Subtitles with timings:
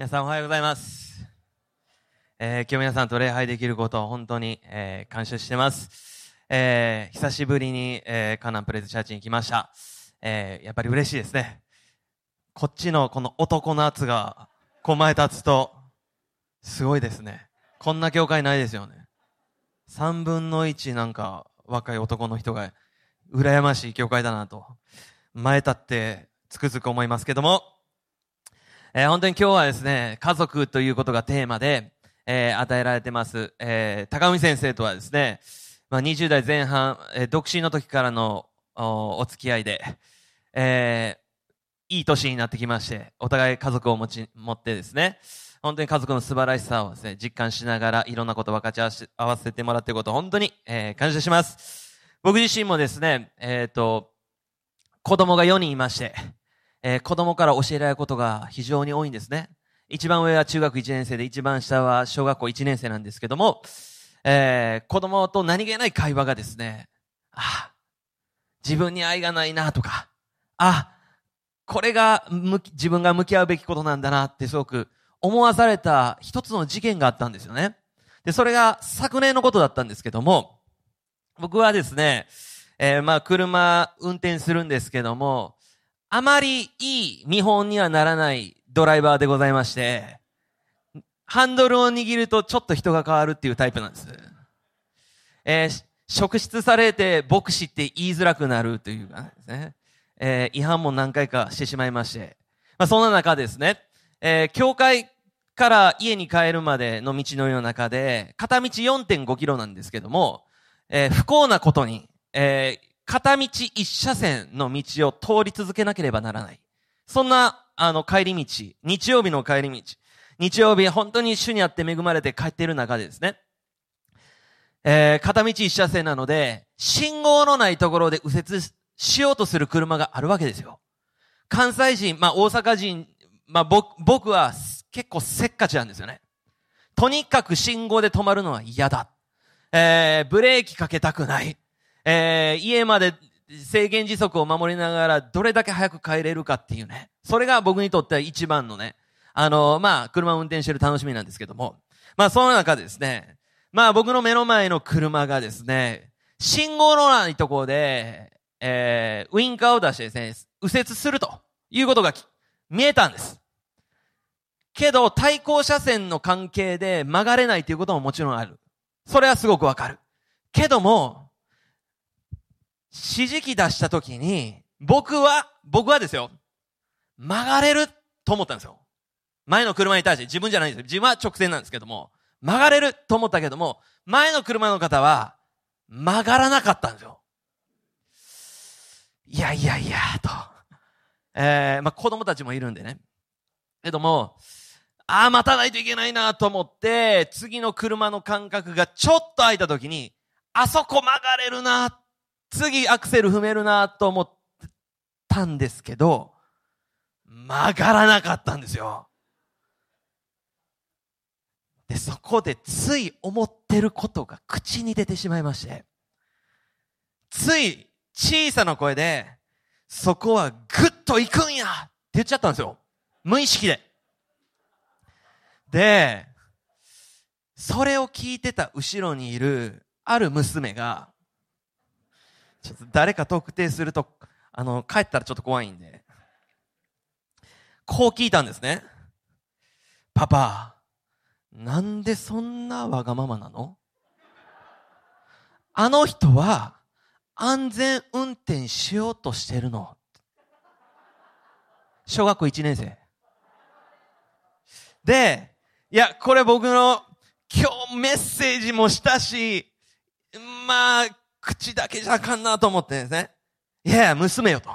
[0.00, 1.26] 皆さんおはようございます。
[2.38, 6.34] えー、今日皆さんと礼拝できることを本当に、えー、感謝してます。
[6.48, 9.70] えー、久しぶりに、えー、カナンプレズチャーチに来ました。
[10.22, 11.60] え、やっぱり嬉しいですね。
[12.54, 14.48] こっちのこの男の圧が、
[14.82, 15.70] こう前立つと、
[16.62, 17.50] すごいですね。
[17.78, 19.04] こんな教会ないですよね。
[19.86, 22.72] 三分の一なんか若い男の人が
[23.34, 24.64] 羨ましい教会だなと、
[25.34, 27.62] 前立ってつくづく思いますけども、
[28.92, 31.92] えー本当に今日はですね、家族ということがテーマで、
[32.26, 33.54] えー与えられてます。
[33.60, 35.38] えー高見先生とはですね、
[35.90, 39.80] まあ、20代前半、えー独身の時からのおお付き合いで、
[40.52, 45.20] えーいい年になってきまして、お互い家族を持ち、持ってですね、
[45.62, 48.90] 本当に家族の素晴らしさをですね、実感しながらいろんなこと分かち合
[49.24, 51.94] わせてもらっていることを本当に、えー感謝します。
[52.24, 54.10] 僕自身もですね、えっ、と、
[55.04, 56.12] 子供が4人いまして、
[56.82, 59.50] えー子供から教えられることが非常に多いんですね。
[59.88, 63.62] 一番上は中学1年生で、一番下は小学校1年生なんですけども、
[64.24, 66.88] えー子供と何気ない会話がですね、
[67.32, 67.72] あ、
[68.64, 70.08] 自分に愛がないなとか、
[70.58, 70.92] あ、
[71.66, 74.88] これが向き自分が向き合うべきことなんだなってすごく
[75.20, 77.76] 思わされた一つの事件があったんですよね。
[78.24, 80.60] で、それが昨年のことだったんですけども、
[81.38, 82.26] 僕はですね、
[82.78, 85.56] えーまあ車運転するんですけども、
[86.12, 90.18] あまりいい見本にはならないドライバーでございまして、
[91.24, 94.08] ハンドルを握るとちょっと人が変わるっていうタイプなんです。
[95.44, 99.74] えー職質されて牧師って言いづらくなるというかですね。
[100.18, 102.36] えー違反も何回かしてしまいまして。
[102.76, 103.78] まあそんな中ですね、
[104.20, 105.08] えー教会
[105.54, 110.42] から家に帰るまでの道のりの中で、片道4.5キロなんですけども、
[110.88, 116.60] えー不幸なことに、えー片道一車線の道を通り続けなければならない。
[117.08, 119.82] そんな、あの、帰り道、日曜日の帰り道、
[120.38, 123.36] 日曜日、本当に主にあって恵まれて帰っている中でですね、
[124.84, 128.62] えー片道一車線なので、信号のないところで右折
[128.96, 130.78] しようとする車があるわけですよ。
[131.48, 133.08] 関西人、まあ大阪人、
[133.48, 134.52] まあ僕僕は
[134.92, 136.20] 結構せっかちなんですよね。
[136.94, 139.10] とにかく信号で止まるのは嫌だ。
[139.72, 141.56] えーブレーキかけたくない。
[142.04, 143.14] えー家まで
[143.64, 147.10] 制限時速を守りながらどれだけ早く帰れるかっていうね。
[147.24, 148.94] それが僕にとっては一番のね、
[149.32, 151.76] あのまあ、車を運転してる楽しみなんですけども。
[152.16, 153.36] まあ、その中でですね、
[153.72, 161.40] まあ、僕の目の前の車がですね、信号のないところで、えーウインカーを出してですね、右折すると
[161.70, 162.12] いうことが
[162.68, 163.40] 見えたんです。
[164.74, 168.58] けど、対向車線の関係で曲がれないということももちろんある。
[169.06, 169.98] それはすごくわかる。
[170.52, 171.29] けども、
[172.92, 176.30] 指示器出したときに、僕は、僕はですよ、
[177.18, 177.86] 曲がれる
[178.24, 178.78] と思ったんですよ。
[179.46, 180.84] 前の車に対して、自分じゃないんですよ。
[180.84, 185.36] 自分は直線なんですけども、曲がれると思ったけども、前の車の方は、
[185.88, 187.20] 曲がらなかったんですよ。
[189.26, 190.30] いやいやいや、と。
[191.34, 192.98] えー、まあ、子供たちもいるんでね。
[193.82, 194.36] けども、
[195.06, 200.12] ああ、待たないといけないなと思って、次の車の間隔がちょっと空いた時に、
[200.52, 201.99] あそこ曲がれるな、
[202.50, 204.30] 次アクセル踏めるなと思っ
[205.28, 206.32] たんですけど、
[207.24, 209.08] 曲がらなかったんですよ。
[211.88, 215.84] で、そこでつい思ってることが口に出てしまいまして、
[217.30, 219.26] つい小さな声で、
[219.88, 222.78] そこはぐっと行くんやって言っちゃったんですよ。
[223.24, 223.80] 無意識で。
[225.70, 226.26] で、
[227.56, 231.09] それを聞いてた後ろにいるある娘が、
[232.62, 234.06] ちょっと誰か特定すると、
[234.52, 236.02] あの、帰ったらちょっと怖いんで、
[237.86, 238.82] こう聞いたんですね。
[240.14, 240.76] パパ、
[241.52, 243.76] なんでそんなわがままなの？
[245.72, 246.76] あの人は
[247.34, 249.96] 安全運転しようとしてるの。
[252.06, 252.98] 小学校1年生。
[255.04, 255.54] で、
[255.90, 257.02] いや、これ僕の
[257.52, 259.72] 今日メッセージもしたし、
[260.66, 261.06] まあ、
[261.40, 263.30] 口だけじゃあかんなと思ってですね。
[263.84, 264.70] いやいや、娘よと。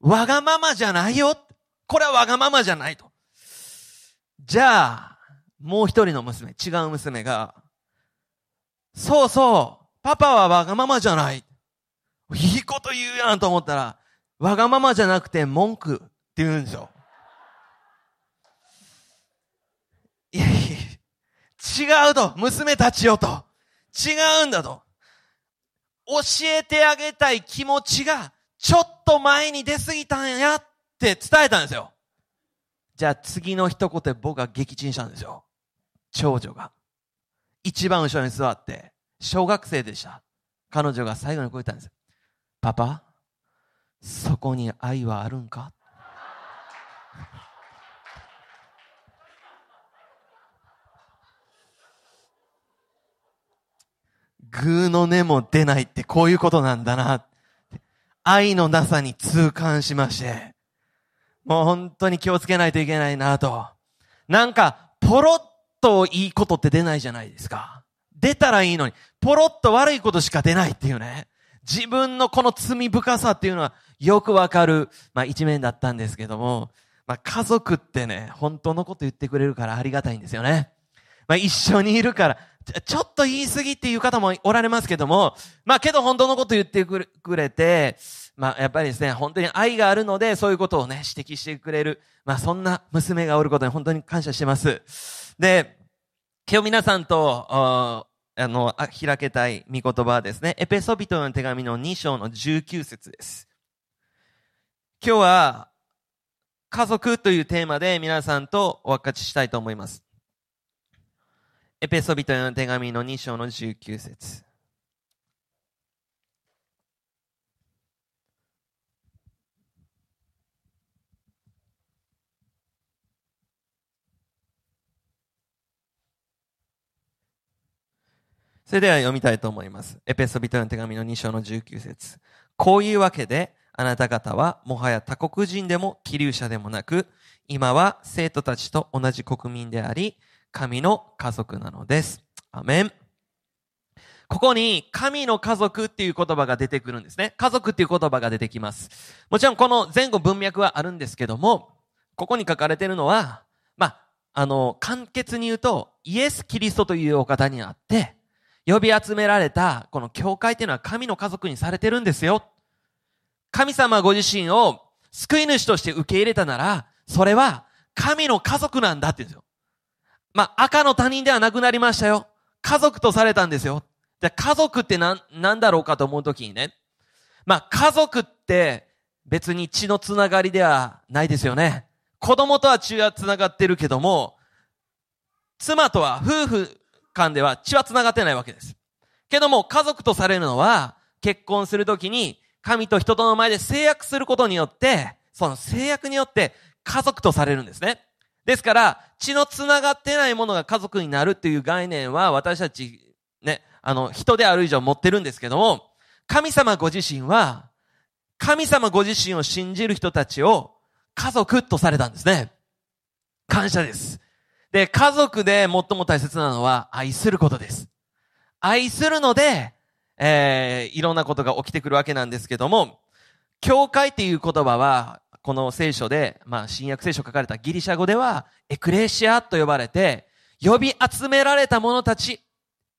[0.00, 1.36] わがままじゃないよ。
[1.86, 3.10] これはわがままじゃないと。
[4.44, 5.18] じゃあ、
[5.60, 7.54] もう一人の娘、違う娘が、
[8.94, 11.44] そうそう、パパはわがままじゃない。
[12.34, 13.98] いいこと言うやんと思ったら、
[14.38, 16.90] わがままじゃなくて文句って言うんですよ。
[20.32, 23.44] いやいや、違うと、娘たちよと。
[23.98, 24.85] 違うんだと。
[26.06, 30.64] 教えてあげたい気持ちが、ちょっと前に出すぎたんやっ
[30.98, 31.92] て伝えたんですよ。
[32.94, 35.44] じゃあ次の一言で僕が撃沈したんですよ。
[36.12, 36.72] 長女が。
[37.62, 40.22] 一番後ろに座って、小学生でした。
[40.70, 41.90] 彼女が最後にこう言ったんです。
[42.60, 43.02] パパ、
[44.00, 45.72] そこに愛はあるんか？
[54.50, 57.24] グーの根も出ないってこういうことなんだな。
[58.22, 60.54] 愛のなさに痛感しまして、
[61.44, 63.66] もう本当に気をつけないといけないなと。
[64.28, 65.40] なんか、ポロッ
[65.80, 67.84] といいことって出ないじゃないですか。
[68.18, 71.28] 出たらいいのに、ポロッと悪いことしか出ないっていうね。
[71.68, 76.70] 自分のこの罪深さっていうのはよくわかる、まあ一面だったんですけども、
[77.06, 80.70] まあ家族ってね、本当のこと言ってくれるからありがたいんですよね。
[81.28, 82.38] まあ一緒にいるから、
[82.84, 85.34] ちょっと言い過ぎっていう方もおられますけども、
[85.64, 87.96] まあけど本当のこと言ってくれて、
[88.36, 94.82] まあやっぱりですね、本当に愛があるので、そういうことをね、指摘してくれる、まあそんな娘がおることに本当に感謝してます。
[95.38, 95.78] で、
[96.50, 97.46] 今日皆さんと、
[98.38, 103.48] あの、開けたい見言葉はですね、エペソビトの手紙の2章の19節です。
[105.04, 105.68] 今日は、
[106.68, 110.05] 家族というテーマで皆さんとお分かちしたいと思います。
[111.78, 114.42] エペソビトの手紙の2章の19節
[128.64, 130.00] それでは読みたいと思います。
[130.06, 132.18] エペソビトの手紙の2章の19節
[132.56, 137.06] こういうわけで、あなた方はもはや他国人でも気流者でもなく、
[137.48, 140.16] 今は生徒たちと同じ国民であり、
[140.56, 142.24] 神の家族なのです。
[142.50, 142.92] アメン。
[144.26, 147.34] ここに神の家族っていう言葉が出てくるんですね。
[147.36, 148.88] 家族っていう言葉が出てきます。
[149.28, 151.76] もちろんこの前後文脈はあるんですけども、
[152.14, 153.42] ここに書かれているのは、
[153.76, 154.00] まあ、
[154.32, 158.16] あの、簡潔に言うと、イエス・キリストというお方にあって、
[158.64, 162.42] 呼び集められた、この教会っていうのは神の家族にされてるんですよ。
[163.50, 164.80] 神様ご自身を
[165.12, 169.42] 救い主として受け入れたなら、それは神の家族なんだって言うんですよ。
[170.36, 172.26] まあ、赤の他人ではなくなりましたよ。
[172.60, 173.84] 家族とされたんですよ。
[174.20, 176.74] じゃ家族って何、なんだろうかと思うときにね。
[177.46, 178.86] まあ、家族って
[179.24, 181.86] 別に血のつながりではないですよね。
[182.18, 184.36] 子供とは血はつながってるけども、
[185.58, 186.80] 妻とは夫婦
[187.14, 188.76] 間では血はつながってないわけです。
[189.30, 196.52] けども、家族とされるのは、結婚するときに、神と人との前で制約することによって、その制約によって
[196.84, 198.05] 家族とされるんですね。
[198.46, 203.00] ですから、血の繋がってないものが家族になるっていう概念は私たち、
[203.42, 205.90] ね、あの、人である以上持ってるんですけども、
[206.28, 207.70] 神様ご自身は、
[208.38, 210.76] 神様ご自身を信じる人たちを
[211.14, 212.52] 家族とされたんですね。
[213.48, 214.20] 感謝です。
[214.70, 217.88] で、家族で最も大切なのは愛することです。
[218.60, 219.74] 愛するので、
[220.18, 223.00] えー、いろんなことが起きてくるわけなんですけども、
[223.60, 230.26] 教会っていう言葉は、この聖書で、まあ、新約聖書書かれたギリシャ語では、エクレシアと呼ばれて、
[230.60, 232.40] 呼び集められた者たち、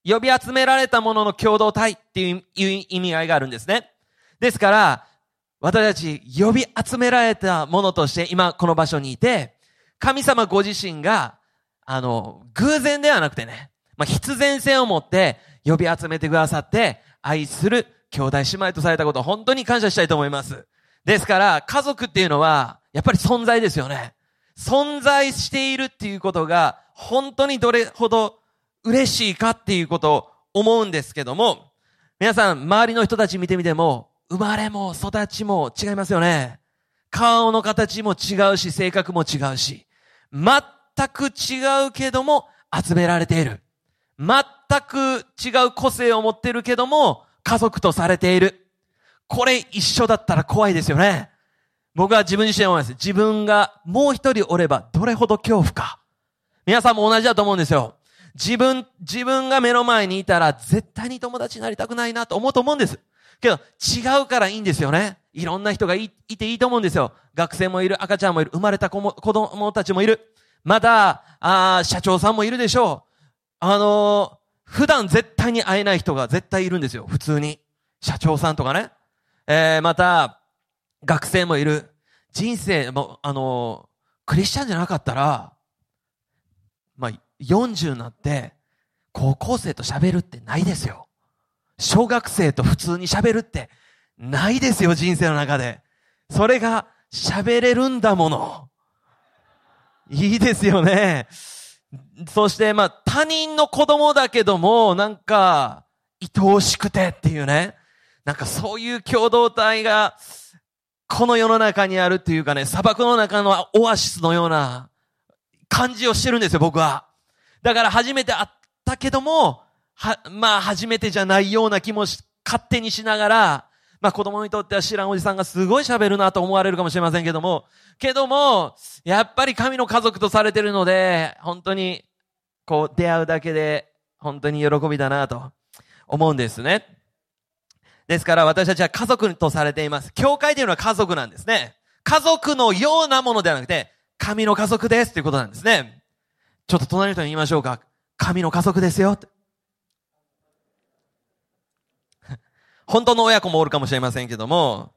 [0.07, 3.91] 呼び集められた者の共同体っていう意味合いがあるんですね。
[4.39, 5.05] ですから、
[5.59, 9.57] 私たち呼び集められた者として今この場所にいて、
[9.99, 11.39] 神様ご自身が、
[11.85, 20.65] あの、偶然ではなくてね、まあ、必然性を持って呼び集めてくださって、愛する兄弟姉妹とされたことを本当に感謝したいと思います。
[21.07, 24.13] ですから、家族っていうのは、やっぱり存在ですよね。
[24.57, 28.39] 存在しているっていうことが、本当にどれほど
[28.83, 31.71] 嬉しいかっていうことを思うんですけども、
[32.19, 36.59] 皆さん、周りの人たち見てみても、生まれも育ちも違いますよね。
[37.09, 39.87] 顔の形も違うし、性格も違うし、
[40.33, 43.61] 全く違うけども、集められている。
[44.19, 44.43] 全
[44.81, 48.66] く違う個性を持ってるけども、家族とされている。
[49.27, 51.29] これ一緒だったら怖いですよね。
[51.95, 52.91] 僕は自分自身思います。
[52.91, 55.99] 自分がもう一人おればどれほど恐怖か。
[56.65, 57.95] 皆さんも同じだと思うんですよ。
[58.35, 62.99] 自分、自分が目の前にいたら絶対に友達になりたくないなと思うと思うんです。
[63.41, 65.17] けど違うからいいんですよね。
[65.33, 67.13] いろんな人がいいていいと思うんですよ。
[67.33, 70.19] 学生もいる、赤ちゃんもいる、生まれた子も子供たちもいる。
[70.63, 73.25] また、あ社長さんもいるでしょう。
[73.59, 77.05] あのー、普段絶対に会えない人が絶対いるんですよ。
[77.07, 77.59] 普通に。
[78.01, 78.91] 社長さんとかね。
[79.47, 80.41] えー、また、
[81.05, 81.89] 学生もいる。
[82.33, 83.87] 人生も、あの、
[84.25, 85.53] クリスチャンじゃなかったら、
[86.97, 87.11] まあ、
[87.41, 88.53] 40になって、
[89.13, 91.07] 高校生と喋るってないですよ。
[91.79, 93.69] 小学生と普通に喋るって
[94.17, 95.81] ないですよ、人生の中で。
[96.29, 98.69] それが喋れるんだもの。
[100.09, 101.27] いいですよね。
[102.29, 105.85] そして、まあ、他人の子供だけども、なんか、
[106.21, 107.76] 愛おしくてっていうね。
[108.27, 110.17] なんかそういう共同体が、
[111.07, 114.89] この世の中にあるっていうかね、砂漠の中のオアシスのような
[115.69, 117.07] 感じをしてるんですよ、僕は。
[117.61, 118.47] だから初めて会っ
[118.83, 119.61] たけども、
[119.93, 123.65] は、まあ初めてじゃないような気もし、勝手にしながら、
[124.01, 127.63] まあ子供にとっては知らんおじさんがすごい喋るなと思われるかもしれませんけども、
[127.97, 132.03] けども、やっぱり神の家族とされてるので、本当に、
[132.65, 135.53] こう出会うだけで、本当に喜びだなと
[136.07, 136.96] 思うんですね。
[138.07, 140.13] ですから私たちは家族とされています。
[140.13, 141.75] 教会というのは家族なんですね。
[142.03, 146.03] 家族のようなものではなくて、神の家族ですということなんですね。
[146.67, 147.81] ちょっと隣の人に言いましょうか。
[148.15, 149.19] 神の家族ですよ。
[152.87, 154.93] 本当の親子もおるかもしれませんけども、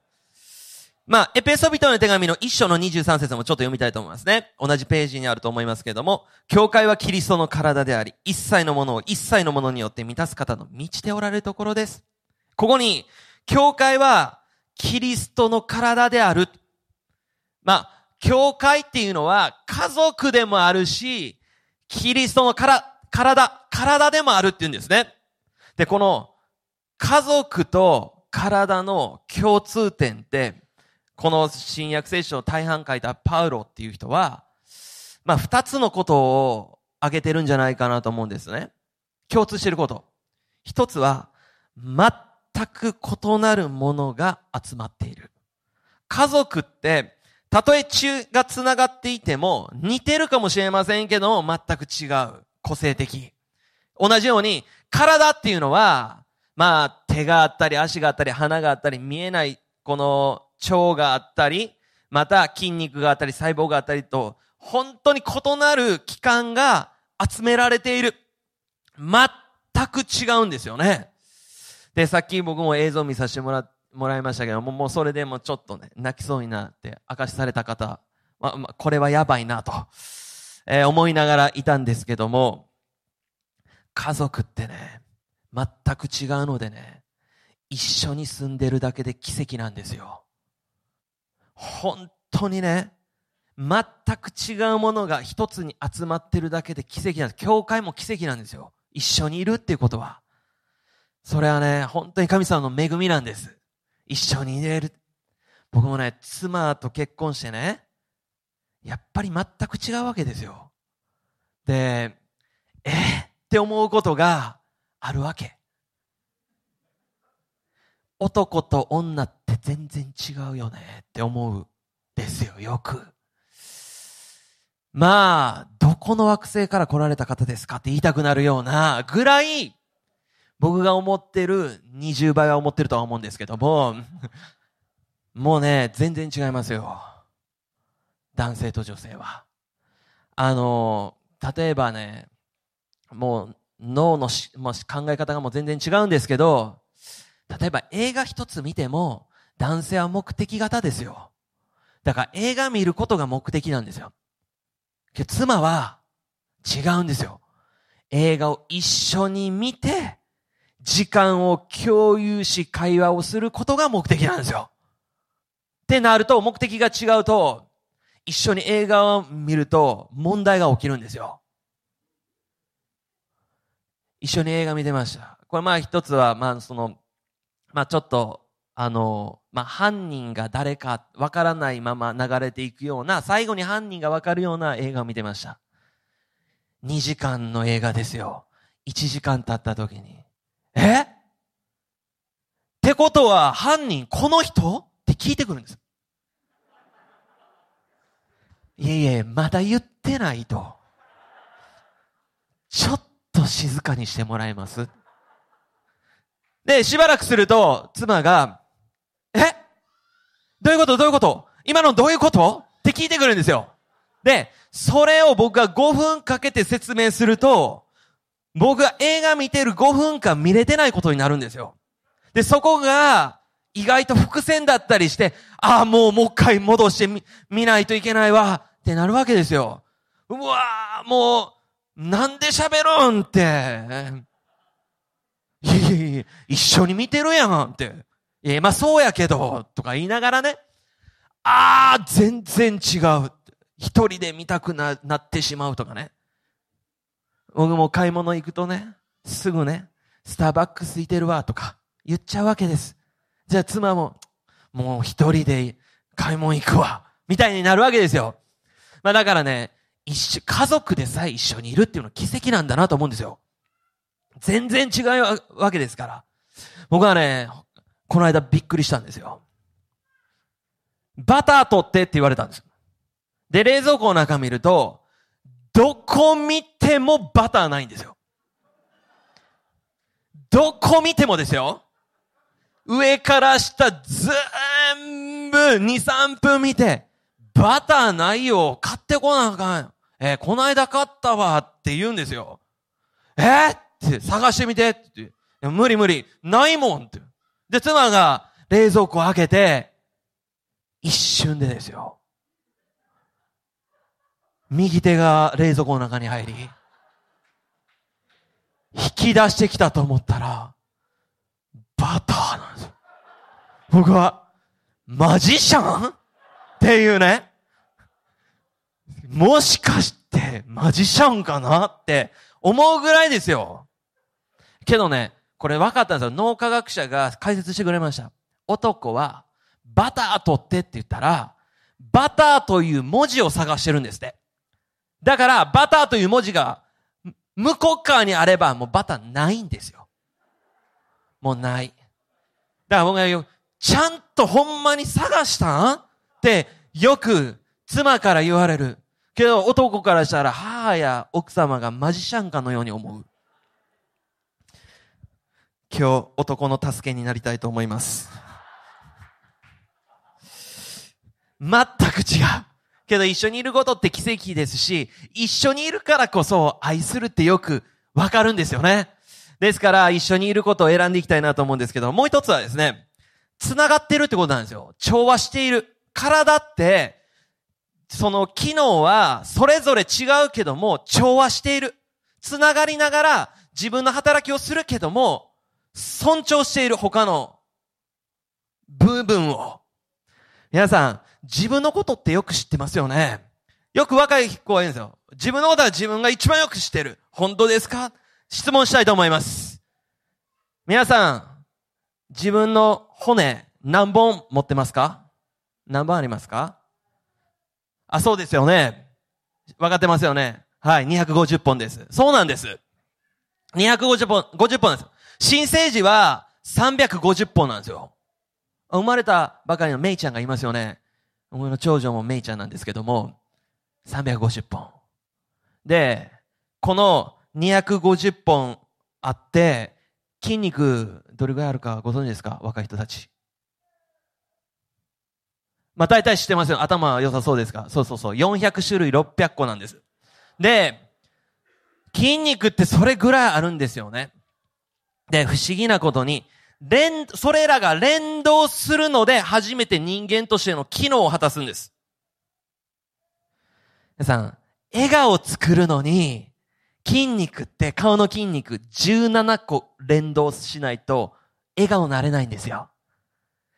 [1.05, 4.53] まあ、エペソビトの手紙の一章の23節もちょっと読みたいと思いますね。
[4.57, 12.05] 同じページにあると思いますけども、教会はキリストの体であり、一切のものを一切のものによって満たす方の満ちておられるところです。
[12.61, 13.07] ここに、
[13.47, 14.39] 教会は
[14.75, 16.47] キリストの体である。
[17.63, 21.39] まあ、教会っていうのは家族でもあるし、
[21.87, 25.11] キリストの体、体、体でもあるって言うんですね。
[25.75, 26.35] で、この
[26.99, 30.61] 家族と体の共通点って、
[31.15, 34.43] この新約聖書を大半書いたパウロっていう人は、
[35.25, 38.71] まあ二つのことを挙げてるんじゃないかなと思うんですね。
[39.29, 40.05] 共通してること。
[40.63, 41.29] 一つは、
[41.75, 42.11] 全
[42.53, 45.31] 全く異なるものが集まっている。
[46.07, 47.17] 家族って、
[47.49, 52.43] たとえ血が繋がっていても、似てるかもしれませんけど、全く違う。
[52.61, 53.33] 個性的。
[53.99, 56.23] 同じように、体っていうのは、
[56.55, 61.73] まあ、手があったり、足があったり、鼻があったり、見えない、この腸があったり、
[62.09, 68.13] また筋肉があったり、細胞があったりと、本当に異なる器官が集められている。
[68.97, 71.11] 全く違うんですよね。
[71.95, 77.99] で、さっき僕も映像見させてもら、もらいましたけども、もうそれでもちょっとね、泣きそうになって明かしされた方、
[78.39, 79.71] まあ、まあ、これはやばいなと、
[80.65, 82.69] えー、思いながらいたんですけども、
[83.93, 85.01] 家族ってね、
[85.53, 87.03] 全く違うのでね、
[87.69, 90.23] 一緒に住んでるだけで奇跡なんですよ。
[91.53, 92.91] 本当にね、
[93.57, 93.83] 全
[94.17, 97.45] く違うものが一つに集まってるだけで奇跡なんです。
[97.45, 98.73] 教会も奇跡なんですよ。
[98.91, 100.20] 一緒にいるっていうことは。
[101.23, 103.57] それはね、本当に神様の恵みなんです。
[104.07, 104.93] 一緒にいれる。
[105.71, 107.83] 僕もね、妻と結婚してね、
[108.83, 110.71] やっぱり全く違うわけですよ。
[111.65, 112.17] で、
[112.83, 114.59] えって思うことが、
[114.99, 115.57] あるわけ。
[118.19, 121.67] 男と女って全然違うよねって思う
[122.15, 123.01] ですよ、よく。
[124.93, 129.75] まあ、どこの惑星から来られた方ですかって言いたくなるようなぐらい、
[130.61, 133.95] 僕が思ってる20倍は思ってるとは思うんですけども、
[135.33, 137.01] もうね、全然違いますよ。
[138.35, 139.43] 男性と女性は。
[140.35, 141.17] あの、
[141.55, 142.29] 例えばね、
[143.09, 146.83] もう脳のし、まあ、考え方がもう全然違うんですけど、
[147.59, 151.31] 例えば映画一つ見ても、男性は目的型ですよ。
[152.03, 154.13] だから映画見ることが目的なんですよ。
[155.27, 155.99] 妻は
[156.63, 157.41] 違うんですよ。
[158.11, 160.20] 映画を一緒に見て、
[160.81, 164.69] 時間を共有し会話をすることが目的なんですよ。
[165.83, 167.67] ってなると、目的が違うと、
[168.25, 171.41] 一緒に映画を見ると問題が起きるんですよ。
[174.19, 175.39] 一緒に映画見てました。
[175.47, 176.99] これまあ一つは、まあその、
[177.73, 178.45] まあちょっと、
[178.75, 185.59] あの、まあ犯人が誰かわからないまま流れていくような、最後に犯人がわかるような映画を見てました。
[186.85, 188.45] 2時間の映画ですよ。
[188.87, 190.20] 1時間経った時に、
[190.75, 191.01] え？
[191.01, 191.05] っ
[192.81, 194.77] てことは犯人この人？
[194.77, 195.77] って聞いてくるんです。
[198.77, 200.75] いえいえ、まだ言ってないと。
[202.69, 203.01] ちょっ
[203.31, 204.87] と静かにしてもらえます？
[206.65, 208.61] で、しばらくすると、妻が、
[209.33, 209.39] え？
[210.61, 210.97] どういうこと？
[210.97, 211.47] どういうこと？
[211.65, 212.63] 今のどういうこと？
[212.79, 213.69] って聞いてくるんですよ。
[214.23, 217.85] で、それを僕が5分かけて説明すると、
[218.55, 221.75] 僕が映画見てる5分間見れてないことになるんですよ。
[222.33, 223.39] で、そこが、
[223.73, 229.83] 意外と伏線だったりして、ああ、もうもう一回戻してみ、見ないといけないわ、ってなるわけですよ。
[230.27, 231.53] うわー、も
[231.97, 233.39] う、なんで喋るんって。
[235.61, 237.93] いやいやいや、一緒に見てるやんって。
[238.43, 240.57] いや、まあそうやけど、とか言いながらね。
[241.43, 243.31] あー、全然違う。
[243.77, 246.11] 一人で見たくななってしまうとかね。
[247.53, 249.89] 僕も買い物行くとね、すぐね、
[250.25, 252.97] スターバックスいてるわとか言っちゃうわけです。
[253.47, 254.19] じゃあ妻も、
[254.73, 255.75] もう一人で
[256.15, 258.35] 買い物行くわ、みたいになるわけですよ。
[259.03, 259.71] まあだからね、
[260.05, 263.39] 一緒、家族でさえ一緒にいるっていうのは奇跡なんだなと思うんですよ。
[264.39, 266.23] 全然違うわけですから。
[266.89, 267.49] 僕はね、
[268.07, 269.41] この間びっくりしたんですよ。
[271.17, 272.63] バター取ってって言われたんです。
[273.49, 275.00] で、冷蔵庫の中見ると、
[275.73, 278.17] どこ見てもバターないんですよ。
[280.49, 281.83] どこ見てもですよ。
[282.85, 287.05] 上から下全部2、3分見て、
[287.53, 288.77] バターないよ。
[288.81, 289.93] 買ってこなあかん。
[290.19, 292.59] えー、この間買ったわって言うんですよ。
[293.37, 295.31] えー、って探してみてって。
[295.61, 296.25] 無理無理。
[296.43, 297.21] ないもんって。
[297.69, 299.91] で、妻が冷蔵庫開けて、
[301.01, 302.17] 一瞬でですよ。
[304.71, 306.53] 右手が冷蔵庫の中に入り、
[308.93, 310.73] 引き出してきたと思ったら、
[311.97, 312.91] バターなんですよ。
[313.89, 314.47] 僕は、
[315.05, 316.07] マジシャン？
[316.07, 316.13] っ
[316.79, 317.51] ていうね。
[319.27, 321.87] もしかしてマジシャンかな？
[321.87, 323.87] って思うぐらいですよ。
[324.85, 326.31] けどね、これ分かったんですよ。
[326.31, 328.31] 脳科学者が解説してくれました。
[328.67, 329.45] 男は
[329.85, 331.55] バター取ってって言ったら、
[331.99, 334.35] バターという文字を探してるんですって。
[335.23, 336.81] だから、バターという文字が
[337.55, 340.07] 向こう側にあればもうバターないんですよ。
[341.41, 341.87] もうない。
[342.87, 343.47] だから僕が言う、
[343.79, 345.95] ちゃんとほんまに探したん？
[345.95, 346.05] っ
[346.41, 348.97] てよく妻から言われる。
[349.33, 353.25] けど男からしたら母や奥様がマジシャンかのように思う。
[355.93, 358.29] 今日男の助けになりたいと思います。
[361.59, 361.71] 全
[362.11, 362.70] く違う。
[363.11, 369.09] けど一緒にいることって奇跡ですし、一緒にいるからこそ愛するってよくわかるんですよね。
[369.59, 373.05] ですから一緒にいることを選んでいきたいなと思うんですけど、もう一つはですね、
[373.59, 374.95] 繋がってるってことなんですよ。
[374.97, 375.93] 調和している。
[376.13, 377.17] 体って、
[378.07, 381.95] その機能はそれぞれ違うけども調和している。
[382.41, 385.51] 繋がりながら自分の働きをするけども
[385.93, 387.59] 尊重している他の
[388.87, 389.81] 部分を。
[390.71, 393.43] 皆さん、自分のことってよく知ってますよね。
[393.93, 395.17] よく若い子が言うんですよ。
[395.33, 397.19] 自分のことは自分が一番よく知ってる。
[397.31, 398.11] 本当ですか？
[398.49, 399.81] 質問したいと思います。
[400.85, 401.43] 皆さん、
[402.29, 405.25] 自分の骨何本持ってますか？
[405.87, 406.77] 何本ありますか？
[408.07, 409.07] あ、そうですよね。
[409.77, 410.63] 分かってますよね。
[410.79, 412.05] はい、250本です。
[412.11, 412.79] そうなんです。
[413.75, 415.09] 250本、50本です。
[415.39, 418.13] 新生児は350本なんですよ。
[418.91, 421.00] 生まれたばかりのメイちゃんがいますよね。
[421.51, 423.37] 僕の長女もメイちゃんなんですけども、
[424.07, 424.89] 350本。
[425.85, 426.31] で、
[426.79, 428.79] この250本
[429.21, 429.95] あって、
[430.41, 432.59] 筋肉どれぐらいあるかご存知ですか？
[432.63, 433.29] 若い人たち。
[435.95, 436.81] まあ大体知ってますよ。
[436.81, 437.85] 頭は良さそうですか？
[437.89, 438.35] そうそうそう。
[438.35, 440.01] 400種類600個なんです。
[440.59, 440.99] で、
[442.15, 444.31] 筋肉ってそれぐらいあるんですよね。
[445.29, 446.45] で、不思議なことに、
[446.81, 451.93] 連、それらが連動するので初めて人間としての機能を果たすんです。
[454.17, 454.57] 皆さん、
[454.93, 456.51] 笑顔を作るのに、
[457.07, 461.33] 筋肉って顔の筋肉17個連動しないと
[461.75, 462.89] 笑顔になれないんですよ。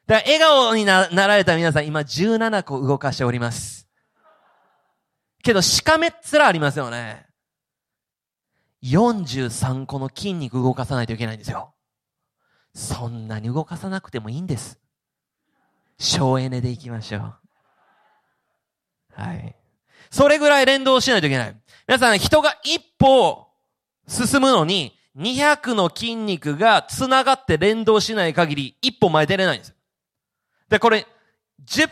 [0.08, 3.88] だから笑顔になられた皆さん今17個動かしております。
[5.44, 7.26] けど、しかめっ面ありますよね。
[8.84, 11.73] 43個の筋肉動かさないといけないんですよ。
[12.74, 14.80] そんなに動かさなくてもいいんです。
[16.00, 17.36] 省エネでいきましょう。
[19.16, 19.56] はい。
[20.10, 21.56] それぐらい連動しないといけない。
[21.88, 23.48] 皆さん、人が一歩
[24.08, 29.76] 進むのに、200の筋肉が繋がって連動しない限り、一歩前出れないんです。
[30.70, 31.06] で、これ、
[31.66, 31.90] 10、